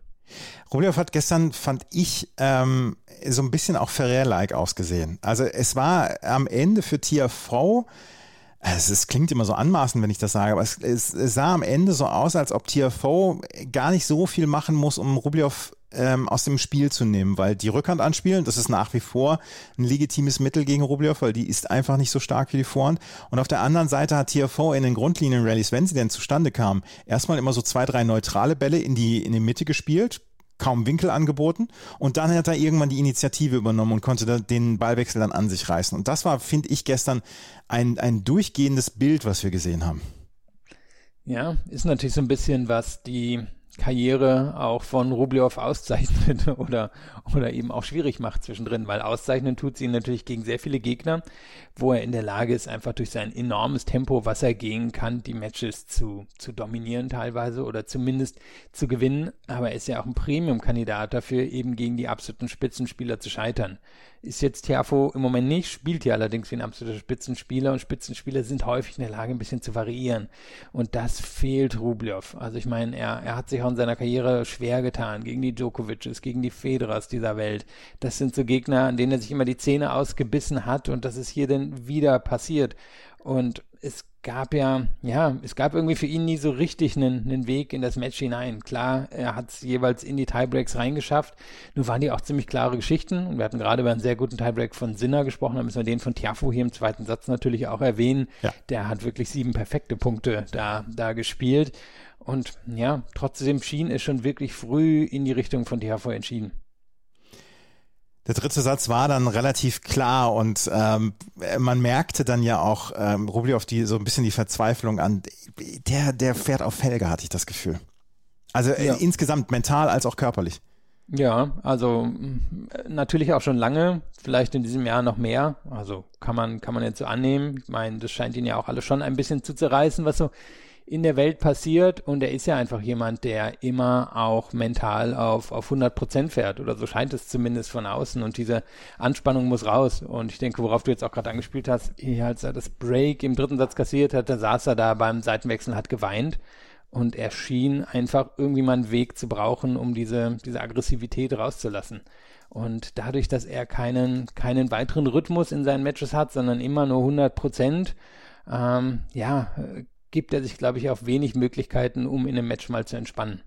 [0.73, 5.19] Rublev hat gestern, fand ich, ähm, so ein bisschen auch Ferrer-like ausgesehen.
[5.23, 7.87] Also es war am Ende für TFV,
[8.61, 11.63] es, es, klingt immer so anmaßend, wenn ich das sage, aber es, es, sah am
[11.63, 13.41] Ende so aus, als ob TFV
[13.71, 17.57] gar nicht so viel machen muss, um Rublev ähm, aus dem Spiel zu nehmen, weil
[17.57, 19.39] die Rückhand anspielen, das ist nach wie vor
[19.79, 22.99] ein legitimes Mittel gegen Rublev, weil die ist einfach nicht so stark wie die Vorhand.
[23.31, 26.83] Und auf der anderen Seite hat TFO in den Grundlinien-Rallies, wenn sie denn zustande kamen,
[27.07, 30.21] erstmal immer so zwei, drei neutrale Bälle in die, in die Mitte gespielt,
[30.59, 35.21] kaum Winkel angeboten und dann hat er irgendwann die Initiative übernommen und konnte den Ballwechsel
[35.21, 35.97] dann an sich reißen.
[35.97, 37.23] Und das war, finde ich, gestern
[37.69, 40.01] ein, ein durchgehendes Bild, was wir gesehen haben.
[41.25, 46.91] Ja, ist natürlich so ein bisschen, was die Karriere auch von Rublev auszeichnet oder,
[47.35, 50.81] oder eben auch schwierig macht zwischendrin, weil auszeichnen tut sie ihn natürlich gegen sehr viele
[50.81, 51.23] Gegner,
[51.75, 55.23] wo er in der Lage ist, einfach durch sein enormes Tempo, was er gehen kann,
[55.23, 58.39] die Matches zu, zu dominieren teilweise oder zumindest
[58.73, 59.33] zu gewinnen.
[59.49, 63.79] Aber er ist ja auch ein Premium-Kandidat dafür, eben gegen die absoluten Spitzenspieler zu scheitern.
[64.25, 68.43] Ist jetzt Tiafo im Moment nicht, spielt hier allerdings wie ein absoluter Spitzenspieler und Spitzenspieler
[68.43, 70.29] sind häufig in der Lage, ein bisschen zu variieren.
[70.73, 72.35] Und das fehlt Rublev.
[72.39, 75.55] Also ich meine, er, er hat sich auch in seiner Karriere schwer getan gegen die
[75.55, 77.67] Djokovic's, gegen die Federers dieser Welt.
[78.01, 81.17] Das sind so Gegner, an denen er sich immer die Zähne ausgebissen hat und das
[81.17, 82.77] ist hier dann wieder passiert.
[83.25, 87.47] Und es gab ja, ja, es gab irgendwie für ihn nie so richtig einen, einen
[87.47, 88.61] Weg in das Match hinein.
[88.63, 91.35] Klar, er hat es jeweils in die Tiebreaks reingeschafft.
[91.75, 93.27] Nur waren die auch ziemlich klare Geschichten.
[93.27, 95.57] Und wir hatten gerade über einen sehr guten Tiebreak von Sinner gesprochen.
[95.57, 98.29] Da müssen wir den von Tiafo hier im zweiten Satz natürlich auch erwähnen.
[98.43, 98.53] Ja.
[98.69, 101.73] Der hat wirklich sieben perfekte Punkte da, da gespielt.
[102.19, 106.53] Und ja, trotzdem schien es schon wirklich früh in die Richtung von Tiafo entschieden.
[108.27, 111.13] Der dritte Satz war dann relativ klar und ähm,
[111.59, 115.23] man merkte dann ja auch ähm, Rublev die so ein bisschen die Verzweiflung an.
[115.87, 117.79] Der, der fährt auf Felge, hatte ich das Gefühl.
[118.55, 118.95] Also äh, ja.
[118.95, 120.63] insgesamt mental als auch körperlich.
[121.09, 122.11] Ja, also
[122.71, 125.57] äh, natürlich auch schon lange, vielleicht in diesem Jahr noch mehr.
[125.69, 127.59] Also kann man kann man jetzt so annehmen.
[127.63, 130.31] Ich meine, das scheint ihn ja auch alles schon ein bisschen zu zerreißen, was so
[130.87, 135.51] in der Welt passiert und er ist ja einfach jemand, der immer auch mental auf,
[135.51, 138.63] auf 100 Prozent fährt oder so scheint es zumindest von außen und diese
[138.99, 142.53] Anspannung muss raus und ich denke, worauf du jetzt auch gerade angespielt hast, als er
[142.53, 146.39] das Break im dritten Satz kassiert hat, da saß er da beim Seitenwechsel, hat geweint
[146.91, 152.03] und er schien einfach irgendwie mal einen Weg zu brauchen, um diese, diese Aggressivität rauszulassen.
[152.51, 156.99] Und dadurch, dass er keinen, keinen weiteren Rhythmus in seinen Matches hat, sondern immer nur
[156.99, 157.97] 100 Prozent,
[158.49, 159.51] ähm, ja,
[160.15, 163.43] gibt er sich, glaube ich, auf wenig Möglichkeiten, um in einem Match mal zu entspannen.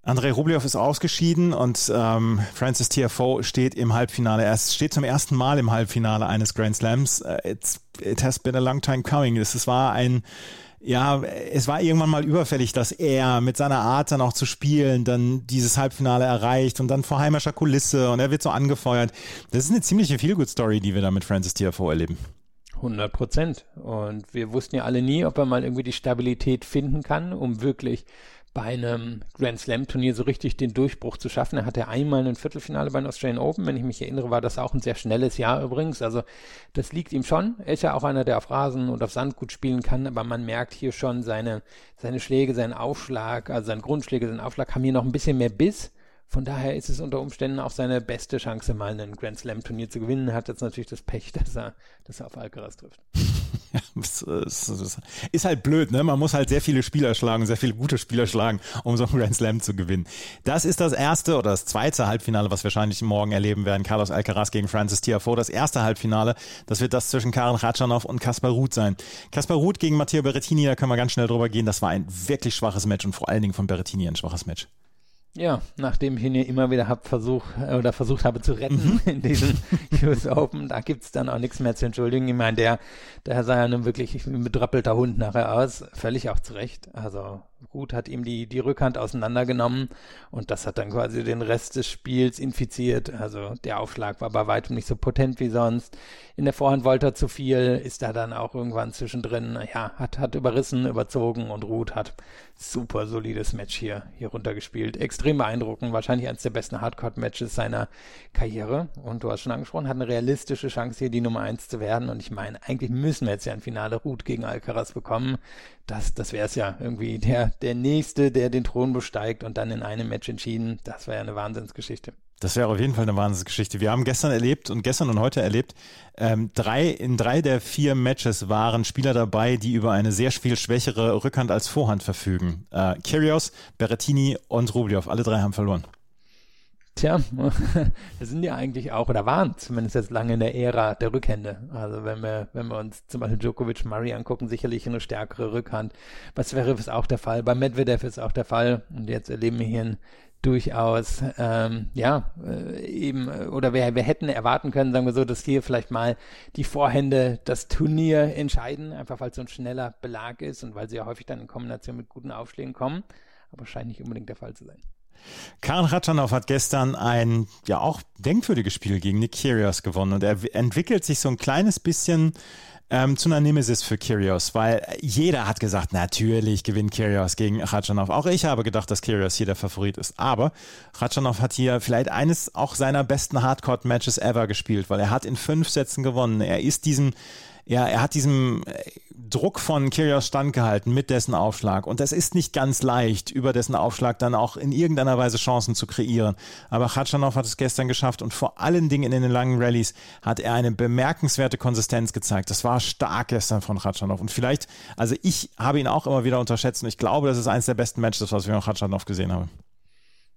[0.00, 4.44] Andrei Rublev ist ausgeschieden und ähm, Francis TFO steht im Halbfinale.
[4.44, 7.20] Er steht zum ersten Mal im Halbfinale eines Grand Slams.
[7.20, 9.36] Uh, it's, it has been a long time coming.
[9.38, 10.22] Es war ein,
[10.78, 15.02] ja, es war irgendwann mal überfällig, dass er mit seiner Art dann auch zu spielen
[15.04, 19.10] dann dieses Halbfinale erreicht und dann vor heimischer Kulisse und er wird so angefeuert.
[19.50, 22.18] Das ist eine ziemliche Feelgood-Story, die wir da mit Francis TFO erleben.
[22.84, 23.64] 100 Prozent.
[23.76, 27.62] Und wir wussten ja alle nie, ob er mal irgendwie die Stabilität finden kann, um
[27.62, 28.04] wirklich
[28.54, 31.58] bei einem Grand Slam Turnier so richtig den Durchbruch zu schaffen.
[31.58, 33.66] Er hatte einmal ein Viertelfinale bei den Australian Open.
[33.66, 36.02] Wenn ich mich erinnere, war das auch ein sehr schnelles Jahr übrigens.
[36.02, 36.22] Also
[36.72, 37.56] das liegt ihm schon.
[37.66, 40.22] Er ist ja auch einer, der auf Rasen und auf Sand gut spielen kann, aber
[40.22, 41.62] man merkt hier schon seine,
[41.96, 45.50] seine Schläge, seinen Aufschlag, also seine Grundschläge, seinen Aufschlag haben hier noch ein bisschen mehr
[45.50, 45.90] Biss.
[46.34, 49.88] Von daher ist es unter Umständen auch seine beste Chance, mal ein Grand Slam Turnier
[49.88, 50.32] zu gewinnen.
[50.32, 52.98] Hat jetzt natürlich das Pech, dass er, dass er auf Alcaraz trifft.
[55.30, 56.02] ist halt blöd, ne?
[56.02, 59.16] Man muss halt sehr viele Spieler schlagen, sehr viele gute Spieler schlagen, um so ein
[59.16, 60.08] Grand Slam zu gewinnen.
[60.42, 63.84] Das ist das erste oder das zweite Halbfinale, was wir wahrscheinlich morgen erleben werden.
[63.84, 65.36] Carlos Alcaraz gegen Francis Tiafoe.
[65.36, 66.34] Das erste Halbfinale,
[66.66, 68.96] das wird das zwischen Karen Ratschanow und Kaspar Ruth sein.
[69.30, 71.64] Kaspar Ruth gegen Matteo Berrettini, da können wir ganz schnell drüber gehen.
[71.64, 74.66] Das war ein wirklich schwaches Match und vor allen Dingen von Berrettini ein schwaches Match.
[75.36, 79.00] Ja, nachdem ich ihn immer wieder hab versucht äh, oder versucht habe zu retten mhm.
[79.10, 79.56] in diesem
[80.04, 82.28] US Open, da gibt's dann auch nichts mehr zu entschuldigen.
[82.28, 82.78] Ich meine, der,
[83.26, 86.88] der sah ja nun wirklich ein bedrappelter Hund nachher aus, völlig auch zurecht.
[86.94, 89.88] Also gut, hat ihm die, die Rückhand auseinandergenommen
[90.30, 93.12] und das hat dann quasi den Rest des Spiels infiziert.
[93.12, 95.96] Also der Aufschlag war bei weitem nicht so potent wie sonst.
[96.36, 100.18] In der Vorhand wollte er zu viel, ist da dann auch irgendwann zwischendrin, ja, hat,
[100.18, 102.14] hat überrissen, überzogen und Ruth hat
[102.56, 104.96] super solides Match hier, hier runtergespielt.
[104.96, 107.88] Extrem beeindruckend, wahrscheinlich eines der besten Hardcore-Matches seiner
[108.32, 108.88] Karriere.
[109.02, 112.08] Und du hast schon angesprochen, hat eine realistische Chance hier die Nummer eins zu werden.
[112.08, 115.38] Und ich meine, eigentlich müssen wir jetzt ja ein Finale Ruth gegen Alcaraz bekommen
[115.86, 119.70] das, das wäre es ja irgendwie der, der Nächste, der den Thron besteigt und dann
[119.70, 120.80] in einem Match entschieden.
[120.84, 122.12] Das wäre ja eine Wahnsinnsgeschichte.
[122.40, 123.80] Das wäre auf jeden Fall eine Wahnsinnsgeschichte.
[123.80, 125.74] Wir haben gestern erlebt und gestern und heute erlebt,
[126.18, 130.56] ähm, drei, in drei der vier Matches waren Spieler dabei, die über eine sehr viel
[130.56, 132.66] schwächere Rückhand als Vorhand verfügen.
[132.70, 135.84] Äh, Kyrgios, Berrettini und Rublev, alle drei haben verloren.
[136.94, 141.12] Tja, wir sind ja eigentlich auch, oder waren zumindest jetzt lange in der Ära der
[141.12, 141.68] Rückhände.
[141.72, 145.92] Also wenn wir, wenn wir uns zum Beispiel Djokovic Murray angucken, sicherlich eine stärkere Rückhand.
[146.36, 148.82] Bei Zverev ist auch der Fall, bei Medvedev ist auch der Fall.
[148.90, 149.96] Und jetzt erleben wir hier ein
[150.44, 155.42] durchaus, ähm, ja, äh, eben, oder wir, wir hätten erwarten können, sagen wir so, dass
[155.42, 156.16] hier vielleicht mal
[156.56, 160.88] die Vorhände das Turnier entscheiden, einfach weil es so ein schneller Belag ist und weil
[160.88, 163.04] sie ja häufig dann in Kombination mit guten Aufschlägen kommen.
[163.52, 164.78] Aber scheint nicht unbedingt der Fall zu sein.
[165.60, 170.36] Karin Ratschanow hat gestern ein ja auch denkwürdiges Spiel gegen Nick Kyrgios gewonnen und er
[170.54, 172.34] entwickelt sich so ein kleines bisschen
[172.90, 178.10] ähm, zu einer Nemesis für Kyrgios, weil jeder hat gesagt, natürlich gewinnt Kyrgios gegen Ratschanow.
[178.10, 180.18] Auch ich habe gedacht, dass Kyrgios hier der Favorit ist.
[180.18, 180.52] Aber
[180.94, 185.36] Ratschanow hat hier vielleicht eines auch seiner besten Hardcore-Matches ever gespielt, weil er hat in
[185.36, 186.40] fünf Sätzen gewonnen.
[186.40, 187.14] Er ist diesen
[187.66, 188.82] er, er hat diesem äh,
[189.30, 191.86] Druck von Kyrgios standgehalten mit dessen Aufschlag.
[191.86, 195.74] Und es ist nicht ganz leicht, über dessen Aufschlag dann auch in irgendeiner Weise Chancen
[195.74, 196.36] zu kreieren.
[196.70, 200.40] Aber Khachanov hat es gestern geschafft und vor allen Dingen in den langen Rallyes hat
[200.40, 202.50] er eine bemerkenswerte Konsistenz gezeigt.
[202.50, 204.20] Das war stark gestern von Khachanov.
[204.20, 207.46] Und vielleicht, also ich habe ihn auch immer wieder unterschätzt und ich glaube, das ist
[207.46, 209.50] eines der besten Matches, was wir von Khachanov gesehen haben.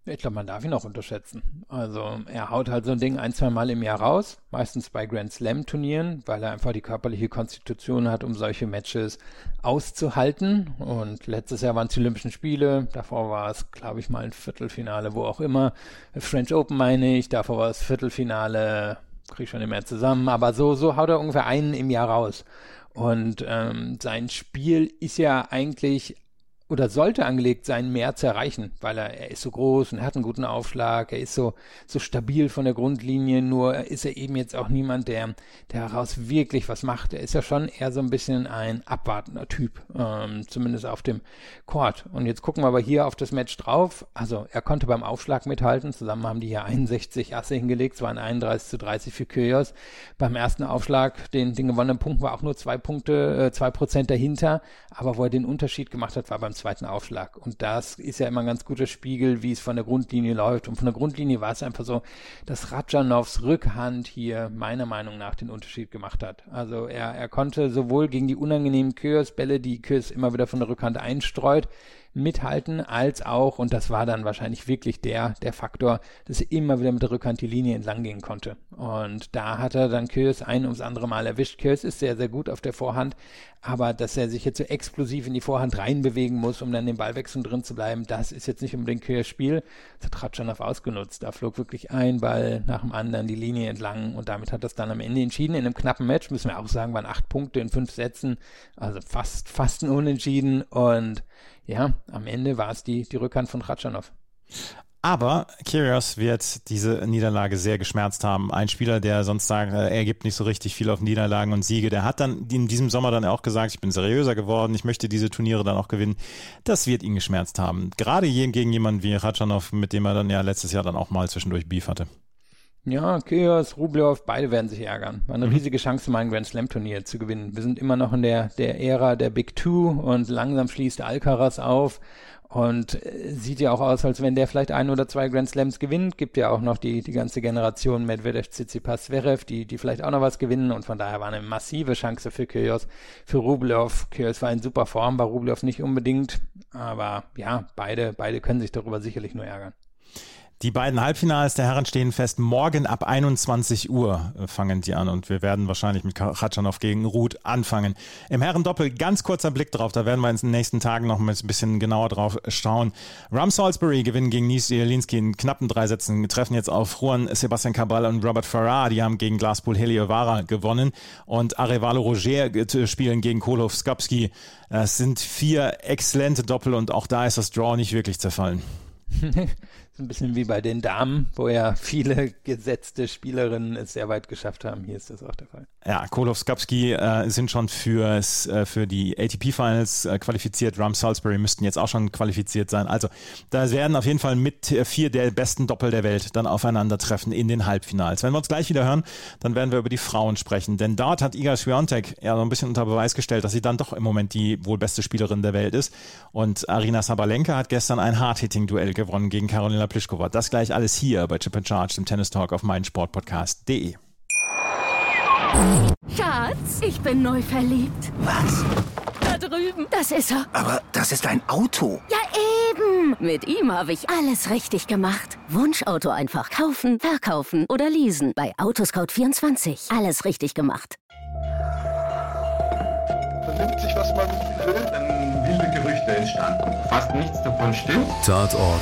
[0.10, 1.44] Ich glaube, man darf ihn auch unterschätzen.
[1.68, 5.06] Also er haut halt so ein Ding ein, zwei Mal im Jahr raus, meistens bei
[5.06, 9.20] Grand Slam Turnieren, weil er einfach die körperliche Konstitution hat, um solche Matches
[9.62, 10.74] auszuhalten.
[10.80, 14.32] Und letztes Jahr waren es die Olympischen Spiele, davor war es, glaube ich, mal ein
[14.32, 15.74] Viertelfinale, wo auch immer.
[16.16, 20.76] French Open meine ich, davor war es Viertelfinale, kriege ich schon mehr zusammen, aber so,
[20.76, 22.46] so haut er ungefähr einen im Jahr raus.
[22.94, 26.16] Und ähm, sein Spiel ist ja eigentlich
[26.70, 30.16] oder sollte angelegt sein, mehr zu erreichen, weil er, er ist so groß und hat
[30.16, 31.54] einen guten Aufschlag, er ist so,
[31.86, 35.36] so stabil von der Grundlinie, nur ist er eben jetzt auch niemand, der,
[35.72, 37.14] der daraus wirklich was macht.
[37.14, 41.22] Er ist ja schon eher so ein bisschen ein abwartender Typ, ähm, zumindest auf dem
[41.66, 42.06] Court.
[42.12, 44.06] Und jetzt gucken wir aber hier auf das Match drauf.
[44.14, 48.18] Also er konnte beim Aufschlag mithalten, zusammen haben die hier 61 Asse hingelegt, es waren
[48.18, 49.74] 31 zu 30 für Kyrgios.
[50.18, 54.10] Beim ersten Aufschlag, den, den gewonnenen Punkt war auch nur zwei Punkte, äh, zwei Prozent
[54.10, 57.38] dahinter, aber wo er den Unterschied gemacht hat, war beim zweiten Aufschlag.
[57.38, 60.68] Und das ist ja immer ein ganz guter Spiegel, wie es von der Grundlinie läuft.
[60.68, 62.02] Und von der Grundlinie war es einfach so,
[62.46, 66.44] dass Rajanovs Rückhand hier meiner Meinung nach den Unterschied gemacht hat.
[66.52, 70.70] Also er, er konnte sowohl gegen die unangenehmen Körs-Bälle, die Körs immer wieder von der
[70.70, 71.68] Rückhand einstreut,
[72.14, 76.80] mithalten, als auch, und das war dann wahrscheinlich wirklich der, der Faktor, dass er immer
[76.80, 78.58] wieder mit der Rückhand die Linie entlang gehen konnte.
[78.76, 81.60] Und da hat er dann Kyrgios ein ums andere Mal erwischt.
[81.60, 83.16] Kyrgios ist sehr, sehr gut auf der Vorhand,
[83.62, 86.98] aber dass er sich jetzt so explosiv in die Vorhand reinbewegen muss, um dann den
[86.98, 89.64] Ballwechsel drin zu bleiben, das ist jetzt nicht unbedingt Kyrgios Spiel.
[90.00, 91.24] Das hat Ratschanow ausgenutzt.
[91.24, 94.76] Da flog wirklich ein Ball nach dem anderen die Linie entlang und damit hat das
[94.76, 95.56] dann am Ende entschieden.
[95.56, 98.38] In einem knappen Match, müssen wir auch sagen, waren acht Punkte in fünf Sätzen,
[98.76, 101.24] also fast, fast ein Unentschieden und
[101.68, 104.12] ja, am Ende war es die, die Rückhand von Ratschanow.
[105.04, 108.52] Aber Kyrgios wird diese Niederlage sehr geschmerzt haben.
[108.52, 111.64] Ein Spieler, der sonst sagt, äh, er gibt nicht so richtig viel auf Niederlagen und
[111.64, 114.84] Siege, der hat dann in diesem Sommer dann auch gesagt, ich bin seriöser geworden, ich
[114.84, 116.18] möchte diese Turniere dann auch gewinnen.
[116.64, 117.92] Das wird ihn geschmerzt haben.
[117.96, 121.30] Gerade gegen jemanden wie Ratschanow, mit dem er dann ja letztes Jahr dann auch mal
[121.30, 122.08] zwischendurch Beef hatte.
[122.90, 125.22] Ja, Kyrgios, Rublev, beide werden sich ärgern.
[125.28, 125.52] War eine mhm.
[125.52, 127.54] riesige Chance, mal ein Grand Slam Turnier zu gewinnen.
[127.54, 131.60] Wir sind immer noch in der, der Ära der Big Two und langsam schließt Alcaraz
[131.60, 132.00] auf
[132.48, 135.80] und äh, sieht ja auch aus, als wenn der vielleicht ein oder zwei Grand Slams
[135.80, 136.18] gewinnt.
[136.18, 140.12] Gibt ja auch noch die, die ganze Generation Medvedev, Tsitsipas, Zverev, die, die vielleicht auch
[140.12, 142.88] noch was gewinnen und von daher war eine massive Chance für Kyrgios,
[143.26, 144.10] für Rublev.
[144.12, 146.40] Kyrgios war in super Form, war Rublev nicht unbedingt,
[146.72, 149.74] aber ja, beide, beide können sich darüber sicherlich nur ärgern.
[150.64, 152.40] Die beiden Halbfinals der Herren stehen fest.
[152.40, 157.46] Morgen ab 21 Uhr fangen die an und wir werden wahrscheinlich mit Khatschanov gegen Ruth
[157.46, 157.94] anfangen.
[158.32, 161.28] Im Herrendoppel ganz kurzer Blick drauf, da werden wir in den nächsten Tagen noch ein
[161.44, 162.92] bisschen genauer drauf schauen.
[163.32, 167.30] Ram Salisbury gewinnen gegen Nies Jelinski in knappen drei Sätzen, Wir treffen jetzt auf Juan
[167.32, 170.92] Sebastian Cabral und Robert Farrar, die haben gegen Glaspool Heliovara gewonnen
[171.28, 172.50] und Arevalo Roger
[172.88, 174.32] spielen gegen Kolov Skapski.
[174.70, 178.64] Es sind vier exzellente Doppel und auch da ist das Draw nicht wirklich zerfallen.
[180.00, 184.66] ein bisschen wie bei den Damen, wo ja viele gesetzte Spielerinnen es sehr weit geschafft
[184.66, 184.84] haben.
[184.84, 185.68] Hier ist das auch der Fall.
[185.86, 190.78] Ja, Kolov Skapski äh, sind schon fürs, äh, für die ATP-Finals äh, qualifiziert.
[190.78, 192.88] Ram Salisbury müssten jetzt auch schon qualifiziert sein.
[192.88, 193.08] Also
[193.50, 197.32] da werden auf jeden Fall mit äh, vier der besten Doppel der Welt dann aufeinandertreffen
[197.32, 198.24] in den Halbfinals.
[198.24, 199.04] Wenn wir uns gleich wieder hören,
[199.40, 200.78] dann werden wir über die Frauen sprechen.
[200.78, 203.78] Denn dort hat Iga Swiatek ja so ein bisschen unter Beweis gestellt, dass sie dann
[203.78, 205.94] doch im Moment die wohl beste Spielerin der Welt ist.
[206.34, 210.30] Und Arina Sabalenka hat gestern ein Hard-Hitting-Duell gewonnen gegen Carolina Pliskova.
[210.30, 213.96] Das gleich alles hier bei Chip and Charge, dem Tennis Talk auf meinsportpodcast.de.
[216.16, 218.12] Schatz, ich bin neu verliebt.
[218.20, 218.64] Was?
[219.22, 219.88] Da drüben.
[219.90, 220.46] Das ist er.
[220.54, 222.02] Aber das ist ein Auto.
[222.10, 222.18] Ja,
[222.72, 223.16] eben.
[223.20, 225.38] Mit ihm habe ich alles richtig gemacht.
[225.50, 228.34] Wunschauto einfach kaufen, verkaufen oder leasen.
[228.36, 229.96] Bei Autoscout24.
[229.96, 230.96] Alles richtig gemacht.
[233.46, 234.28] Vernimmt sich, was man
[234.66, 236.72] will, dann wilde Gerüchte entstanden.
[236.90, 238.08] Fast nichts davon stimmt.
[238.26, 238.82] Tatort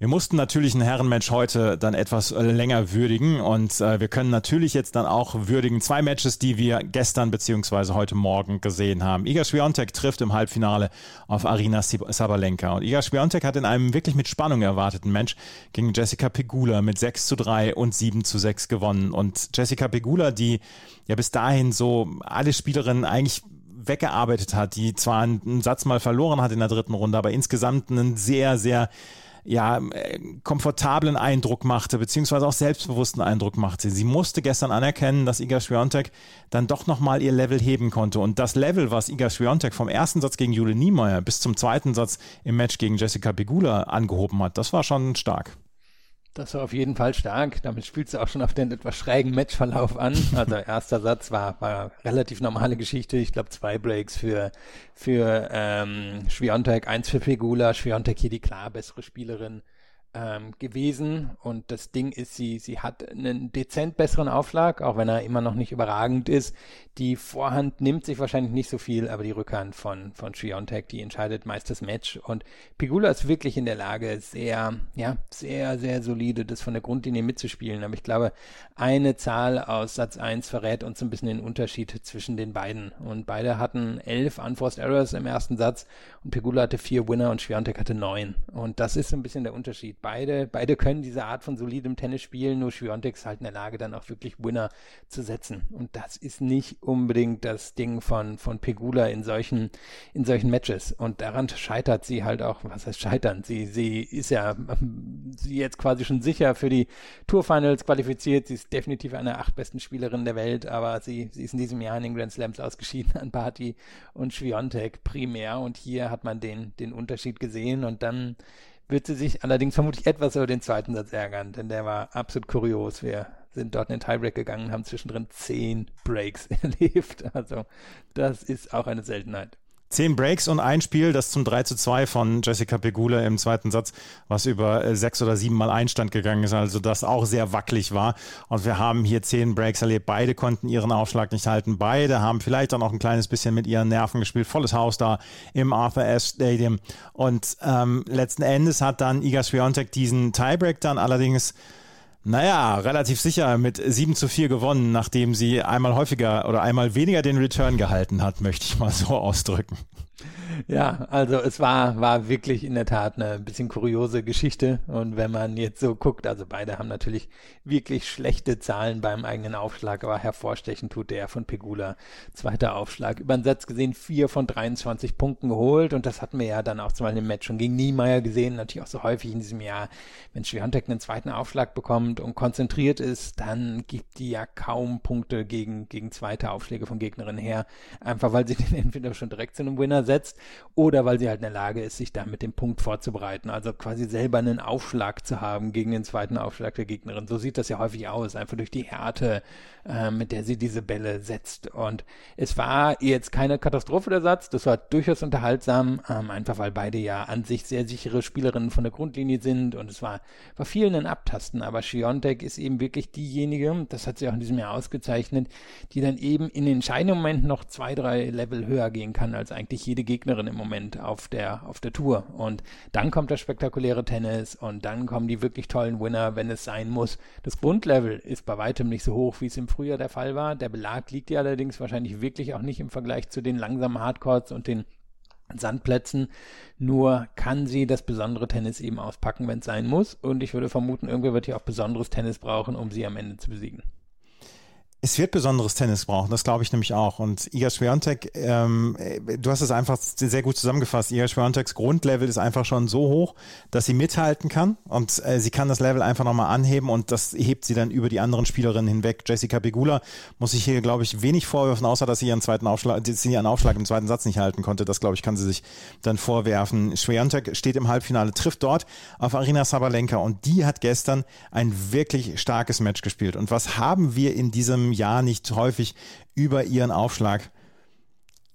[0.00, 4.30] Wir mussten natürlich ein Herrenmatch heute dann etwas äh, länger würdigen und äh, wir können
[4.30, 9.26] natürlich jetzt dann auch würdigen zwei Matches, die wir gestern beziehungsweise heute Morgen gesehen haben.
[9.26, 10.88] Iga Swiatek trifft im Halbfinale
[11.28, 15.36] auf Arina Sabalenka und Iga Swiatek hat in einem wirklich mit Spannung erwarteten Match
[15.74, 20.30] gegen Jessica Pegula mit 6 zu 3 und 7 zu 6 gewonnen und Jessica Pegula,
[20.30, 20.60] die
[21.08, 23.42] ja bis dahin so alle Spielerinnen eigentlich
[23.76, 27.90] weggearbeitet hat, die zwar einen Satz mal verloren hat in der dritten Runde, aber insgesamt
[27.90, 28.88] einen sehr, sehr
[29.44, 33.90] ja, äh, komfortablen Eindruck machte, beziehungsweise auch selbstbewussten Eindruck machte.
[33.90, 36.12] Sie musste gestern anerkennen, dass Iga Swiatek
[36.50, 38.20] dann doch nochmal ihr Level heben konnte.
[38.20, 41.94] Und das Level, was Iga Swiatek vom ersten Satz gegen Jule Niemeyer bis zum zweiten
[41.94, 45.56] Satz im Match gegen Jessica Pegula angehoben hat, das war schon stark.
[46.34, 47.60] Das war auf jeden Fall stark.
[47.62, 50.16] Damit spielst du auch schon auf den etwas schrägen Matchverlauf an.
[50.36, 53.16] Also erster Satz war, war relativ normale Geschichte.
[53.16, 54.52] Ich glaube zwei Breaks für
[54.94, 57.74] für ähm, Schwiontek, eins für Pegula.
[57.74, 59.62] Schwiontek hier die klar bessere Spielerin
[60.14, 61.30] ähm, gewesen.
[61.42, 65.40] Und das Ding ist, sie, sie hat einen dezent besseren Aufschlag, auch wenn er immer
[65.40, 66.54] noch nicht überragend ist.
[66.98, 71.00] Die Vorhand nimmt sich wahrscheinlich nicht so viel, aber die Rückhand von, von Schwiontek, die
[71.00, 72.16] entscheidet meist das Match.
[72.16, 72.44] Und
[72.78, 77.22] Pigula ist wirklich in der Lage, sehr, ja, sehr, sehr solide das von der Grundlinie
[77.22, 78.32] mitzuspielen, aber ich glaube,
[78.74, 82.92] eine Zahl aus Satz 1 verrät uns ein bisschen den Unterschied zwischen den beiden.
[82.92, 85.86] Und beide hatten elf Unforced Errors im ersten Satz
[86.24, 88.34] und Pegula hatte vier Winner und Schwiontek hatte neun.
[88.52, 92.22] Und das ist ein bisschen der Unterschied beide, beide können diese Art von solidem Tennis
[92.22, 94.70] spielen, nur Schwiontek ist halt in der Lage, dann auch wirklich Winner
[95.08, 95.62] zu setzen.
[95.70, 99.70] Und das ist nicht unbedingt das Ding von, von Pegula in solchen,
[100.14, 100.92] in solchen Matches.
[100.92, 103.42] Und daran scheitert sie halt auch, was heißt scheitern?
[103.44, 104.56] Sie, sie ist ja,
[105.36, 106.86] sie jetzt quasi schon sicher für die
[107.26, 108.46] Tourfinals qualifiziert.
[108.46, 111.80] Sie ist definitiv eine acht besten Spielerin der Welt, aber sie, sie ist in diesem
[111.80, 113.76] Jahr in den Grand Slams ausgeschieden an Party
[114.14, 115.58] und Schwiontek primär.
[115.58, 118.36] Und hier hat man den, den Unterschied gesehen und dann
[118.90, 122.48] wird sie sich allerdings vermutlich etwas über den zweiten Satz ärgern, denn der war absolut
[122.48, 123.02] kurios.
[123.02, 127.34] Wir sind dort in den Tiebreak gegangen, haben zwischendrin zehn Breaks erlebt.
[127.34, 127.66] Also
[128.14, 129.58] das ist auch eine Seltenheit.
[129.92, 133.72] Zehn Breaks und ein Spiel, das zum 3 zu 2 von Jessica Pegula im zweiten
[133.72, 133.92] Satz,
[134.28, 137.90] was über äh, sechs oder sieben Mal Einstand gegangen ist, also das auch sehr wackelig
[137.90, 138.14] war.
[138.46, 140.06] Und wir haben hier zehn Breaks erlebt.
[140.06, 141.76] Beide konnten ihren Aufschlag nicht halten.
[141.76, 144.46] Beide haben vielleicht auch noch ein kleines bisschen mit ihren Nerven gespielt.
[144.46, 145.18] Volles Haus da
[145.54, 146.28] im Arthur S.
[146.28, 146.78] Stadium.
[147.12, 151.52] Und ähm, letzten Endes hat dann Iga Swiatek diesen Tiebreak dann allerdings
[152.24, 157.22] naja, relativ sicher mit 7 zu 4 gewonnen, nachdem sie einmal häufiger oder einmal weniger
[157.22, 159.76] den Return gehalten hat, möchte ich mal so ausdrücken.
[160.66, 164.80] Ja, also es war, war wirklich in der Tat eine bisschen kuriose Geschichte.
[164.86, 167.28] Und wenn man jetzt so guckt, also beide haben natürlich
[167.64, 171.96] wirklich schlechte Zahlen beim eigenen Aufschlag, aber hervorstechend tut der von Pegula.
[172.34, 173.20] Zweiter Aufschlag.
[173.20, 175.92] Über den Satz gesehen, vier von 23 Punkten geholt.
[175.92, 178.56] Und das hatten wir ja dann auch zum Beispiel im Match schon gegen Niemeyer gesehen.
[178.56, 179.88] Natürlich auch so häufig in diesem Jahr.
[180.32, 185.44] Wenn Schwiontek einen zweiten Aufschlag bekommt und konzentriert ist, dann gibt die ja kaum Punkte
[185.44, 187.66] gegen, gegen zweite Aufschläge von Gegnerinnen her.
[188.00, 190.36] Einfach weil sie den entweder schon direkt zu einem Winner setzt
[190.74, 193.50] oder weil sie halt in der Lage ist, sich da mit dem Punkt vorzubereiten.
[193.50, 197.26] Also quasi selber einen Aufschlag zu haben gegen den zweiten Aufschlag der Gegnerin.
[197.26, 199.42] So sieht das ja häufig aus, einfach durch die Härte,
[199.86, 201.68] äh, mit der sie diese Bälle setzt.
[201.68, 202.04] Und
[202.36, 206.98] es war jetzt keine Katastrophe der Satz, das war durchaus unterhaltsam, ähm, einfach weil beide
[206.98, 210.20] ja an sich sehr sichere Spielerinnen von der Grundlinie sind und es war,
[210.56, 214.40] war vielen ein Abtasten, aber Schiontek ist eben wirklich diejenige, das hat sie auch in
[214.40, 215.48] diesem Jahr ausgezeichnet,
[215.92, 219.52] die dann eben in den entscheidenden Momenten noch zwei, drei Level höher gehen kann als
[219.52, 222.24] eigentlich jede Gegnerin im Moment auf der, auf der Tour.
[222.36, 222.62] Und
[222.92, 226.90] dann kommt das spektakuläre Tennis und dann kommen die wirklich tollen Winner, wenn es sein
[226.90, 227.18] muss.
[227.42, 230.56] Das Grundlevel ist bei weitem nicht so hoch, wie es im Frühjahr der Fall war.
[230.56, 234.52] Der Belag liegt ja allerdings wahrscheinlich wirklich auch nicht im Vergleich zu den langsamen Hardcourts
[234.52, 234.84] und den
[235.56, 236.28] Sandplätzen.
[236.78, 240.14] Nur kann sie das besondere Tennis eben auspacken, wenn es sein muss.
[240.14, 243.36] Und ich würde vermuten, irgendwer wird hier auch besonderes Tennis brauchen, um sie am Ende
[243.36, 243.82] zu besiegen.
[245.02, 247.20] Es wird besonderes Tennis brauchen, das glaube ich nämlich auch.
[247.20, 248.98] Und Iga Swiatek, ähm,
[249.38, 251.10] du hast es einfach sehr gut zusammengefasst.
[251.10, 253.34] Iga Swiateks Grundlevel ist einfach schon so hoch,
[253.70, 257.32] dass sie mithalten kann und äh, sie kann das Level einfach nochmal anheben und das
[257.32, 259.22] hebt sie dann über die anderen Spielerinnen hinweg.
[259.26, 260.02] Jessica Pegula
[260.38, 263.46] muss sich hier, glaube ich, wenig vorwerfen, außer dass sie ihren zweiten Aufschlag, sie ihren
[263.46, 264.84] Aufschlag im zweiten Satz nicht halten konnte.
[264.84, 265.62] Das, glaube ich, kann sie sich
[266.02, 266.94] dann vorwerfen.
[266.94, 268.84] Swiatek steht im Halbfinale, trifft dort
[269.18, 273.34] auf Arina Sabalenka und die hat gestern ein wirklich starkes Match gespielt.
[273.34, 275.94] Und was haben wir in diesem Jahr nicht häufig
[276.34, 277.50] über ihren Aufschlag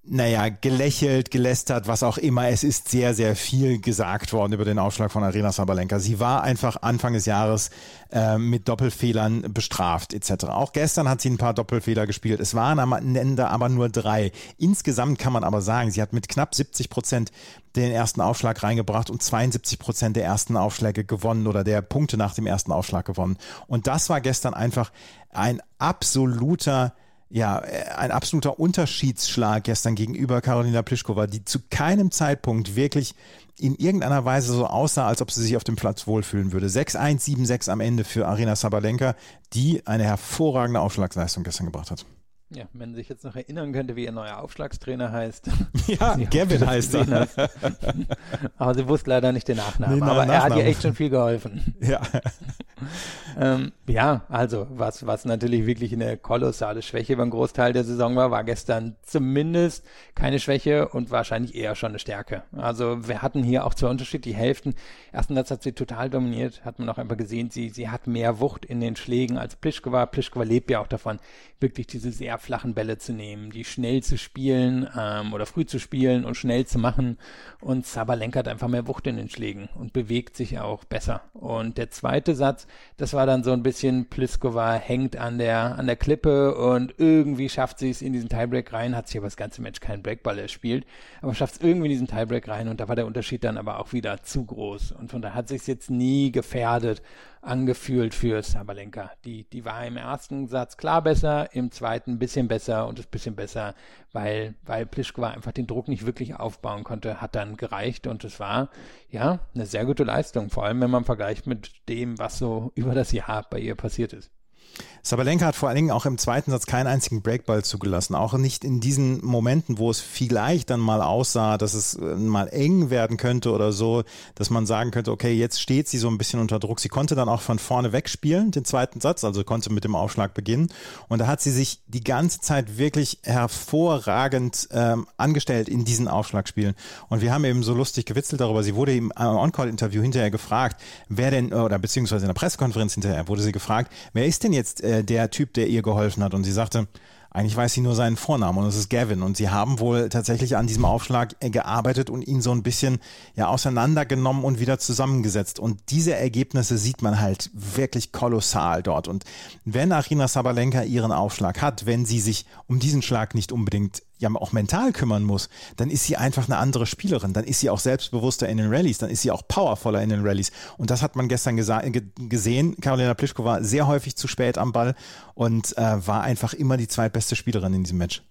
[0.07, 2.47] naja, gelächelt, gelästert, was auch immer.
[2.49, 5.99] Es ist sehr, sehr viel gesagt worden über den Aufschlag von Arena Sabalenka.
[5.99, 7.71] Sie war einfach Anfang des Jahres
[8.11, 10.45] äh, mit Doppelfehlern bestraft etc.
[10.45, 12.39] Auch gestern hat sie ein paar Doppelfehler gespielt.
[12.39, 14.31] Es waren am Ende aber nur drei.
[14.57, 17.31] Insgesamt kann man aber sagen, sie hat mit knapp 70 Prozent
[17.75, 22.35] den ersten Aufschlag reingebracht und 72 Prozent der ersten Aufschläge gewonnen oder der Punkte nach
[22.35, 23.37] dem ersten Aufschlag gewonnen.
[23.67, 24.91] Und das war gestern einfach
[25.31, 26.93] ein absoluter
[27.35, 27.57] ja,
[27.97, 33.13] ein absoluter Unterschiedsschlag gestern gegenüber Karolina Pliskova, die zu keinem Zeitpunkt wirklich
[33.59, 36.67] in irgendeiner Weise so aussah, als ob sie sich auf dem Platz wohlfühlen würde.
[36.67, 39.15] 6-1, 7-6 am Ende für Arina Sabalenka,
[39.51, 42.05] die eine hervorragende Aufschlagsleistung gestern gebracht hat.
[42.55, 45.49] Ja, wenn sich jetzt noch erinnern könnte, wie ihr neuer Aufschlagstrainer heißt.
[45.87, 47.27] Ja, Gavin heißt er.
[48.57, 49.99] Aber sie wusste leider nicht den Nachnamen.
[49.99, 51.75] Nee, aber er hat ihr echt schon viel geholfen.
[51.79, 52.01] Ja.
[53.39, 58.31] ähm, ja, also was, was natürlich wirklich eine kolossale Schwäche beim Großteil der Saison war,
[58.31, 59.85] war gestern zumindest
[60.15, 62.43] keine Schwäche und wahrscheinlich eher schon eine Stärke.
[62.55, 64.73] Also wir hatten hier auch zwei unterschiedliche Hälften.
[65.11, 68.39] Ersten Satz hat sie total dominiert, hat man auch einfach gesehen, sie, sie hat mehr
[68.39, 70.07] Wucht in den Schlägen als Plischkova.
[70.07, 71.19] Plischkova lebt ja auch davon,
[71.59, 75.79] wirklich diese sehr flachen Bälle zu nehmen, die schnell zu spielen ähm, oder früh zu
[75.79, 77.17] spielen und schnell zu machen.
[77.59, 81.21] Und Sabalenka hat einfach mehr Wucht in den Schlägen und bewegt sich auch besser.
[81.33, 82.67] Und der zweite Satz,
[82.97, 87.49] das war dann so ein bisschen, Pliskova hängt an der, an der Klippe und irgendwie
[87.49, 90.39] schafft sie es in diesen Tiebreak rein, hat sich aber das ganze Match keinen Breakball
[90.39, 90.85] erspielt,
[91.21, 93.79] aber schafft es irgendwie in diesen Tiebreak rein und da war der Unterschied dann aber
[93.79, 94.91] auch wieder zu groß.
[94.93, 97.01] Und von daher hat sich jetzt nie gefährdet
[97.45, 99.11] angefühlt für Sabalenka.
[99.23, 103.05] Die, die war im ersten Satz klar besser, im zweiten ein bisschen besser und ein
[103.09, 103.75] bisschen besser,
[104.11, 108.39] weil, weil Plischkova einfach den Druck nicht wirklich aufbauen konnte, hat dann gereicht und es
[108.39, 108.69] war,
[109.09, 112.93] ja, eine sehr gute Leistung, vor allem wenn man vergleicht mit dem, was so über
[112.93, 114.31] das Jahr bei ihr passiert ist.
[115.05, 118.15] Sabalenka hat vor allen Dingen auch im zweiten Satz keinen einzigen Breakball zugelassen.
[118.15, 122.47] Auch nicht in diesen Momenten, wo es vielleicht dann mal aussah, dass es äh, mal
[122.47, 124.03] eng werden könnte oder so,
[124.33, 126.79] dass man sagen könnte, okay, jetzt steht sie so ein bisschen unter Druck.
[126.79, 130.33] Sie konnte dann auch von vorne wegspielen, den zweiten Satz, also konnte mit dem Aufschlag
[130.33, 130.69] beginnen.
[131.07, 136.73] Und da hat sie sich die ganze Zeit wirklich hervorragend ähm, angestellt in diesen Aufschlagspielen.
[137.09, 138.63] Und wir haben eben so lustig gewitzelt darüber.
[138.63, 143.43] Sie wurde im On-Call-Interview hinterher gefragt, wer denn, oder beziehungsweise in der Pressekonferenz hinterher wurde
[143.43, 146.33] sie gefragt, wer ist denn jetzt äh, der Typ, der ihr geholfen hat.
[146.33, 146.87] Und sie sagte,
[147.35, 149.21] eigentlich weiß sie nur seinen Vornamen und es ist Gavin.
[149.21, 152.99] Und sie haben wohl tatsächlich an diesem Aufschlag äh, gearbeitet und ihn so ein bisschen
[153.35, 155.59] ja auseinandergenommen und wieder zusammengesetzt.
[155.59, 159.09] Und diese Ergebnisse sieht man halt wirklich kolossal dort.
[159.09, 159.25] Und
[159.65, 164.39] wenn Arina Sabalenka ihren Aufschlag hat, wenn sie sich um diesen Schlag nicht unbedingt ja
[164.39, 167.33] auch mental kümmern muss, dann ist sie einfach eine andere Spielerin.
[167.33, 170.25] Dann ist sie auch selbstbewusster in den Rallyes, dann ist sie auch powervoller in den
[170.25, 170.51] Rallyes.
[170.77, 172.75] Und das hat man gestern gesehen.
[172.81, 174.95] Karolina Plischkova sehr häufig zu spät am Ball
[175.33, 178.23] und äh, war einfach immer die zweitbeste Spielerin in diesem Match.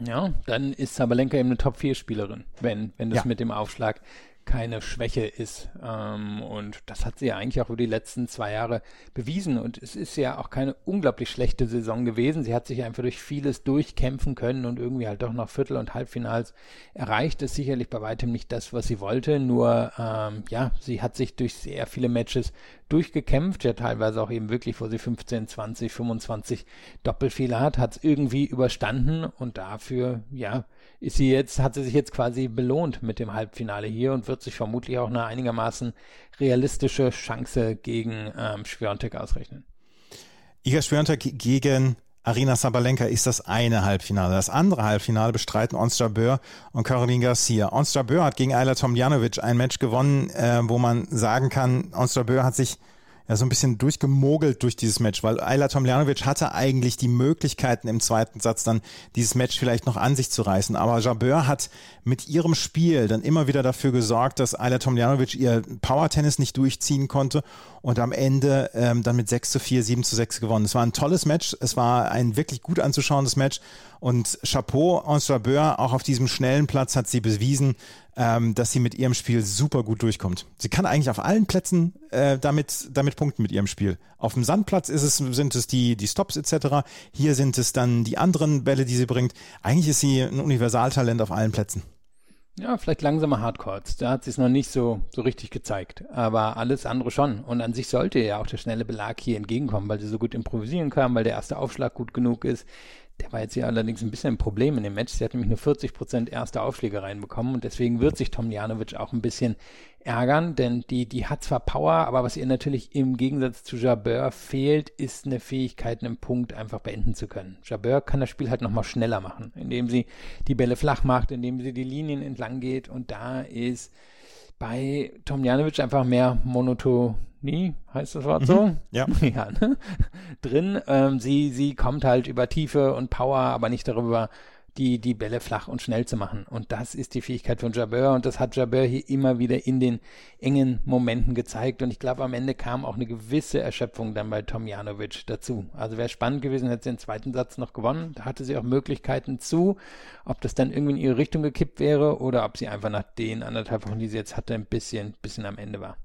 [0.00, 3.24] Ja, dann ist Sabalenka eben eine Top-4-Spielerin, wenn, wenn das ja.
[3.26, 4.00] mit dem Aufschlag
[4.44, 5.70] keine Schwäche ist.
[5.82, 8.82] Ähm, und das hat sie ja eigentlich auch über die letzten zwei Jahre
[9.14, 9.58] bewiesen.
[9.58, 12.42] Und es ist ja auch keine unglaublich schlechte Saison gewesen.
[12.44, 15.94] Sie hat sich einfach durch vieles durchkämpfen können und irgendwie halt doch noch Viertel- und
[15.94, 16.54] Halbfinals
[16.94, 17.42] erreicht.
[17.42, 19.40] Ist sicherlich bei weitem nicht das, was sie wollte.
[19.40, 22.52] Nur, ähm, ja, sie hat sich durch sehr viele Matches
[22.92, 26.66] durchgekämpft, ja teilweise auch eben wirklich, wo sie 15, 20, 25
[27.02, 30.66] Doppelfehler hat, hat es irgendwie überstanden und dafür, ja,
[31.02, 34.40] ist sie jetzt, hat sie sich jetzt quasi belohnt mit dem Halbfinale hier und wird
[34.40, 35.94] sich vermutlich auch eine einigermaßen
[36.38, 39.64] realistische Chance gegen ähm, Schwiontek ausrechnen.
[40.62, 44.34] Iga Schwiontek gegen Arina Sabalenka ist das eine Halbfinale.
[44.34, 46.40] Das andere Halbfinale bestreiten Onstra Böhr
[46.70, 47.72] und Caroline Garcia.
[47.72, 52.22] Onstra Böhr hat gegen Ayla Tomljanovic ein Match gewonnen, äh, wo man sagen kann, Onstra
[52.22, 52.78] Böhr hat sich
[53.28, 57.88] ja so ein bisschen durchgemogelt durch dieses Match, weil Ayla Tomljanovic hatte eigentlich die Möglichkeiten
[57.88, 58.80] im zweiten Satz dann
[59.16, 60.76] dieses Match vielleicht noch an sich zu reißen.
[60.76, 61.70] Aber Jabeur hat
[62.04, 67.08] mit ihrem Spiel dann immer wieder dafür gesorgt, dass Ayla Tomljanovic ihr Power-Tennis nicht durchziehen
[67.08, 67.42] konnte
[67.80, 70.64] und am Ende ähm, dann mit 6 zu 4, 7 zu 6 gewonnen.
[70.64, 73.60] Es war ein tolles Match, es war ein wirklich gut anzuschauendes Match
[74.00, 77.76] und Chapeau, Ons Jabeur, auch auf diesem schnellen Platz hat sie bewiesen,
[78.16, 80.46] ähm, dass sie mit ihrem Spiel super gut durchkommt.
[80.58, 83.98] Sie kann eigentlich auf allen Plätzen äh, damit, damit punkten mit ihrem Spiel.
[84.18, 86.86] Auf dem Sandplatz ist es, sind es die, die Stops etc.
[87.12, 89.32] Hier sind es dann die anderen Bälle, die sie bringt.
[89.62, 91.82] Eigentlich ist sie ein Universaltalent auf allen Plätzen.
[92.60, 93.96] Ja, vielleicht langsame Hardcores.
[93.96, 96.04] Da hat sie es noch nicht so, so richtig gezeigt.
[96.12, 97.40] Aber alles andere schon.
[97.40, 100.34] Und an sich sollte ja auch der schnelle Belag hier entgegenkommen, weil sie so gut
[100.34, 102.66] improvisieren kann, weil der erste Aufschlag gut genug ist
[103.22, 105.12] Der war jetzt hier allerdings ein bisschen ein Problem in dem Match.
[105.12, 109.12] Sie hat nämlich nur 40 Prozent erste Aufschläge reinbekommen und deswegen wird sich Tomljanovic auch
[109.12, 109.56] ein bisschen
[110.04, 114.32] ärgern, denn die, die hat zwar Power, aber was ihr natürlich im Gegensatz zu Jabeur
[114.32, 117.58] fehlt, ist eine Fähigkeit, einen Punkt einfach beenden zu können.
[117.64, 120.06] Jabeur kann das Spiel halt nochmal schneller machen, indem sie
[120.48, 123.92] die Bälle flach macht, indem sie die Linien entlang geht und da ist
[124.62, 128.66] bei Tomljanovic einfach mehr Monotonie, heißt das Wort so?
[128.66, 129.06] Mhm, ja.
[129.20, 129.76] ja ne?
[130.40, 130.80] Drin.
[130.86, 134.30] Ähm, sie, sie kommt halt über Tiefe und Power, aber nicht darüber,
[134.78, 136.46] die, die Bälle flach und schnell zu machen.
[136.48, 139.80] Und das ist die Fähigkeit von Jabeur und das hat Jabeur hier immer wieder in
[139.80, 140.00] den
[140.38, 141.82] engen Momenten gezeigt.
[141.82, 145.66] Und ich glaube, am Ende kam auch eine gewisse Erschöpfung dann bei Tomjanovic dazu.
[145.74, 148.12] Also wäre spannend gewesen, hätte sie den zweiten Satz noch gewonnen.
[148.14, 149.76] Da hatte sie auch Möglichkeiten zu,
[150.24, 153.42] ob das dann irgendwie in ihre Richtung gekippt wäre oder ob sie einfach nach den
[153.42, 155.96] anderthalb Wochen, die sie jetzt hatte, ein bisschen, bisschen am Ende war.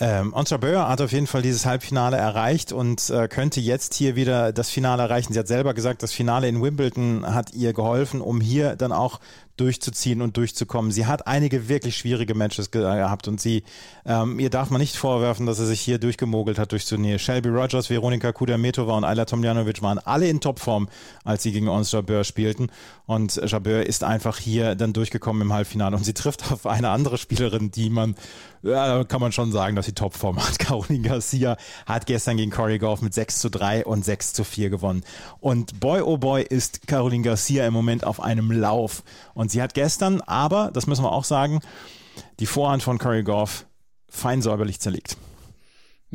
[0.00, 4.52] Ähm, Entrepeur hat auf jeden Fall dieses Halbfinale erreicht und äh, könnte jetzt hier wieder
[4.52, 5.34] das Finale erreichen.
[5.34, 9.20] Sie hat selber gesagt, das Finale in Wimbledon hat ihr geholfen, um hier dann auch
[9.56, 10.90] durchzuziehen und durchzukommen.
[10.92, 13.64] Sie hat einige wirklich schwierige Matches gehabt und sie,
[14.06, 17.18] ähm, ihr darf man nicht vorwerfen, dass sie sich hier durchgemogelt hat durch Turnier.
[17.18, 20.88] Shelby Rogers, Veronika Kudermetova und Ayla Tomljanovic waren alle in Topform,
[21.24, 22.70] als sie gegen Ons Jabeur spielten
[23.12, 27.18] und Jabeur ist einfach hier dann durchgekommen im Halbfinale und sie trifft auf eine andere
[27.18, 28.14] Spielerin, die man,
[28.62, 30.58] ja, kann man schon sagen, dass sie Topform hat.
[30.58, 34.70] Caroline Garcia hat gestern gegen Corey Goff mit 6 zu 3 und 6 zu 4
[34.70, 35.04] gewonnen.
[35.40, 39.02] Und boy oh boy ist Caroline Garcia im Moment auf einem Lauf
[39.34, 41.60] und sie hat gestern, aber, das müssen wir auch sagen,
[42.38, 43.66] die Vorhand von Curry Goff
[44.08, 45.16] fein säuberlich zerlegt.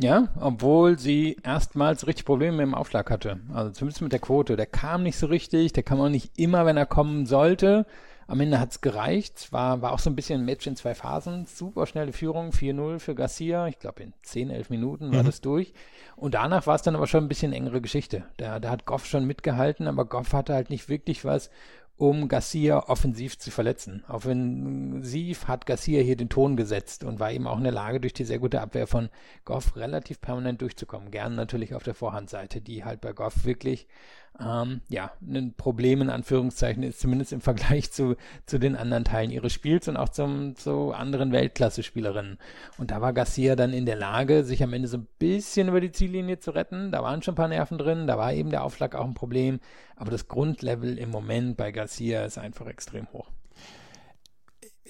[0.00, 3.40] Ja, obwohl sie erstmals richtig Probleme im Aufschlag hatte.
[3.52, 4.54] Also zumindest mit der Quote.
[4.54, 7.84] Der kam nicht so richtig, der kam auch nicht immer, wenn er kommen sollte.
[8.28, 9.48] Am Ende hat's gereicht.
[9.50, 11.46] War, war auch so ein bisschen ein Match in zwei Phasen.
[11.46, 13.66] Super schnelle Führung, 4-0 für Garcia.
[13.66, 15.26] Ich glaube, in 10, 11 Minuten war mhm.
[15.26, 15.72] das durch.
[16.14, 18.22] Und danach war es dann aber schon ein bisschen engere Geschichte.
[18.36, 21.50] Da, da hat Goff schon mitgehalten, aber Goff hatte halt nicht wirklich was,
[21.98, 24.04] um Garcia offensiv zu verletzen.
[24.08, 28.12] Offensiv hat Garcia hier den Ton gesetzt und war eben auch in der Lage, durch
[28.12, 29.10] die sehr gute Abwehr von
[29.44, 31.10] Goff relativ permanent durchzukommen.
[31.10, 33.88] Gern natürlich auf der Vorhandseite, die halt bei Goff wirklich
[34.40, 38.16] ähm, ja, ein Problem in Anführungszeichen ist, zumindest im Vergleich zu,
[38.46, 42.38] zu den anderen Teilen ihres Spiels und auch zum, zu anderen Weltklasse-Spielerinnen.
[42.78, 45.80] Und da war Garcia dann in der Lage, sich am Ende so ein bisschen über
[45.80, 46.92] die Ziellinie zu retten.
[46.92, 49.60] Da waren schon ein paar Nerven drin, da war eben der Aufschlag auch ein Problem.
[49.96, 53.30] Aber das Grundlevel im Moment bei Garcia ist einfach extrem hoch.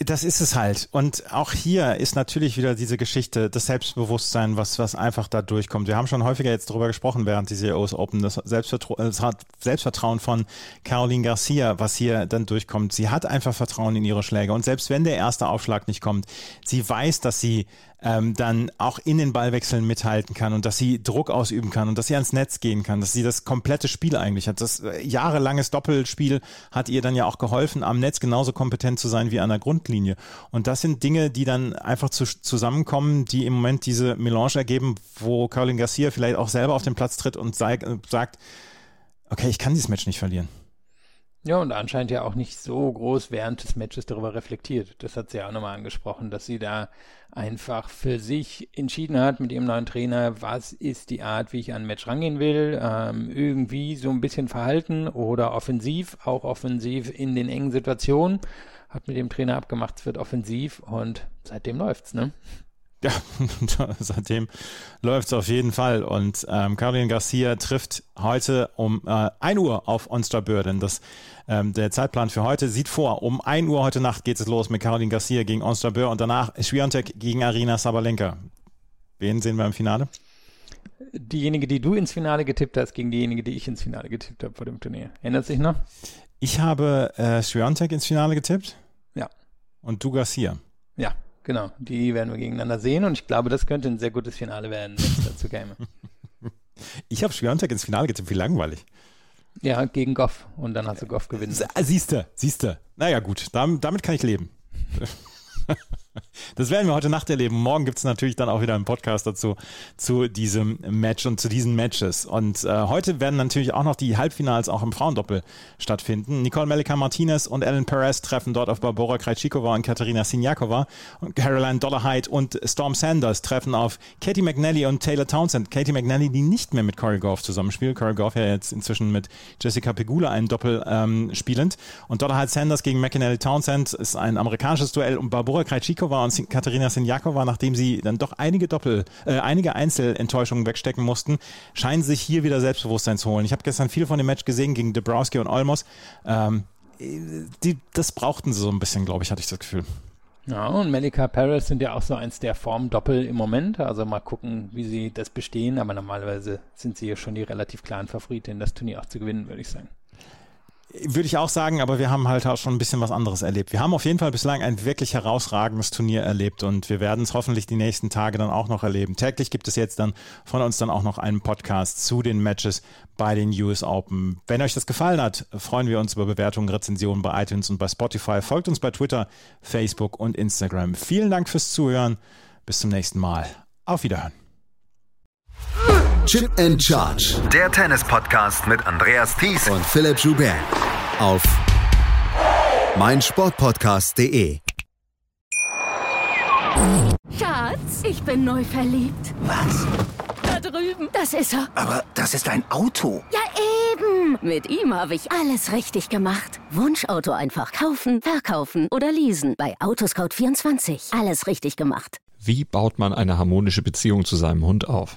[0.00, 0.88] Das ist es halt.
[0.92, 5.88] Und auch hier ist natürlich wieder diese Geschichte, das Selbstbewusstsein, was, was einfach da durchkommt.
[5.88, 9.20] Wir haben schon häufiger jetzt darüber gesprochen während dieser US Open, das, Selbstvertra das
[9.58, 10.46] Selbstvertrauen von
[10.84, 12.92] Caroline Garcia, was hier dann durchkommt.
[12.92, 14.52] Sie hat einfach Vertrauen in ihre Schläge.
[14.52, 16.26] Und selbst wenn der erste Aufschlag nicht kommt,
[16.64, 17.66] sie weiß, dass sie
[18.00, 21.98] ähm, dann auch in den Ballwechseln mithalten kann und dass sie Druck ausüben kann und
[21.98, 24.60] dass sie ans Netz gehen kann, dass sie das komplette Spiel eigentlich hat.
[24.60, 26.40] Das äh, jahrelanges Doppelspiel
[26.70, 29.58] hat ihr dann ja auch geholfen, am Netz genauso kompetent zu sein wie an der
[29.58, 30.16] Grundlinie.
[30.50, 34.94] Und das sind Dinge, die dann einfach zu, zusammenkommen, die im Moment diese Melange ergeben,
[35.18, 37.84] wo Caroline Garcia vielleicht auch selber auf den Platz tritt und sagt,
[39.28, 40.48] okay, ich kann dieses Match nicht verlieren.
[41.44, 44.96] Ja, und anscheinend ja auch nicht so groß während des Matches darüber reflektiert.
[44.98, 46.90] Das hat sie ja auch nochmal angesprochen, dass sie da
[47.30, 51.72] einfach für sich entschieden hat mit ihrem neuen Trainer, was ist die Art, wie ich
[51.72, 52.78] an ein Match rangehen will.
[52.82, 58.40] Ähm, irgendwie so ein bisschen verhalten oder offensiv, auch offensiv in den engen Situationen.
[58.88, 62.32] Hat mit dem Trainer abgemacht, es wird offensiv und seitdem läuft's, ne?
[63.04, 63.12] Ja,
[64.00, 64.48] seitdem
[65.02, 66.02] läuft es auf jeden Fall.
[66.02, 70.80] Und ähm, Caroline Garcia trifft heute um äh, 1 Uhr auf Onstra Börden.
[70.80, 71.00] Das,
[71.46, 74.68] ähm, der Zeitplan für heute sieht vor, um 1 Uhr heute Nacht geht es los
[74.68, 78.36] mit Caroline Garcia gegen Onstra Bör und danach Schwiontek gegen Arina Sabalenka.
[79.20, 80.08] Wen sehen wir im Finale?
[81.12, 84.54] Diejenige, die du ins Finale getippt hast, gegen diejenige, die ich ins Finale getippt habe
[84.54, 85.10] vor dem Turnier.
[85.22, 85.76] Ändert sich noch?
[86.40, 88.76] Ich habe äh, Schwiontek ins Finale getippt.
[89.14, 89.30] Ja.
[89.80, 90.58] Und du Garcia.
[90.96, 91.14] Ja,
[91.48, 94.68] Genau, die werden wir gegeneinander sehen und ich glaube, das könnte ein sehr gutes Finale
[94.68, 95.76] werden, wenn es dazu käme.
[97.08, 98.86] Ich habe Schwiontek ins Finale getippt, wie langweilig.
[99.62, 101.52] Ja, gegen Goff und dann hast du Goff gewinnen.
[101.82, 102.78] Siehste, siehste.
[102.94, 104.50] Naja gut, damit, damit kann ich leben.
[106.56, 107.56] Das werden wir heute Nacht erleben.
[107.56, 109.56] Morgen gibt es natürlich dann auch wieder einen Podcast dazu,
[109.96, 112.26] zu diesem Match und zu diesen Matches.
[112.26, 115.42] Und äh, heute werden natürlich auch noch die Halbfinals auch im Frauendoppel
[115.78, 116.42] stattfinden.
[116.42, 120.86] Nicole Melika Martinez und Ellen Perez treffen dort auf Barbora Krejcikova und Katerina Sinjakova.
[121.20, 125.70] Und Caroline Dollarhide und Storm Sanders treffen auf Katie McNally und Taylor Townsend.
[125.70, 127.96] Katie McNally, die nicht mehr mit Corey Goff zusammenspielt.
[127.96, 129.28] Corey Goff ja jetzt inzwischen mit
[129.62, 131.76] Jessica Pegula einen Doppel ähm, spielend.
[132.08, 136.50] Und Dollarhide Sanders gegen McNally Townsend ist ein amerikanisches Duell und Barbora Krejcikova Pliskova und
[136.50, 141.38] Katerina Sinjakova, nachdem sie dann doch einige Doppel, äh, einige Einzelenttäuschungen wegstecken mussten,
[141.74, 143.44] scheinen sich hier wieder Selbstbewusstsein zu holen.
[143.44, 145.84] Ich habe gestern viel von dem Match gesehen gegen Dabrowski und Olmos.
[146.24, 146.64] Ähm,
[146.98, 149.84] die, das brauchten sie so ein bisschen, glaube ich, hatte ich das Gefühl.
[150.46, 153.80] Ja, und Melika Paris sind ja auch so eins der Formdoppel im Moment.
[153.80, 155.78] Also mal gucken, wie sie das bestehen.
[155.78, 159.46] Aber normalerweise sind sie ja schon die relativ klaren Favoriten, das Turnier auch zu gewinnen,
[159.48, 159.88] würde ich sagen.
[160.90, 163.72] Würde ich auch sagen, aber wir haben halt auch schon ein bisschen was anderes erlebt.
[163.72, 167.34] Wir haben auf jeden Fall bislang ein wirklich herausragendes Turnier erlebt und wir werden es
[167.34, 169.14] hoffentlich die nächsten Tage dann auch noch erleben.
[169.14, 170.14] Täglich gibt es jetzt dann
[170.46, 172.80] von uns dann auch noch einen Podcast zu den Matches
[173.18, 174.40] bei den US Open.
[174.46, 177.88] Wenn euch das gefallen hat, freuen wir uns über Bewertungen, Rezensionen bei iTunes und bei
[177.88, 178.40] Spotify.
[178.40, 179.28] Folgt uns bei Twitter,
[179.60, 180.94] Facebook und Instagram.
[180.94, 182.16] Vielen Dank fürs Zuhören.
[182.64, 183.46] Bis zum nächsten Mal.
[183.84, 184.47] Auf Wiederhören.
[186.26, 187.36] Chip and Charge.
[187.52, 190.54] Der Tennis-Podcast mit Andreas Thies und Philipp Joubert.
[191.18, 191.42] Auf
[192.98, 194.58] meinsportpodcast.de.
[197.38, 199.34] Schatz, ich bin neu verliebt.
[199.40, 199.86] Was?
[200.42, 201.08] Da drüben.
[201.12, 201.68] Das ist er.
[201.74, 203.22] Aber das ist ein Auto.
[203.32, 203.40] Ja,
[203.92, 204.38] eben.
[204.42, 206.60] Mit ihm habe ich alles richtig gemacht.
[206.70, 209.54] Wunschauto einfach kaufen, verkaufen oder leasen.
[209.56, 211.18] Bei Autoscout24.
[211.18, 212.18] Alles richtig gemacht.
[212.38, 215.16] Wie baut man eine harmonische Beziehung zu seinem Hund auf?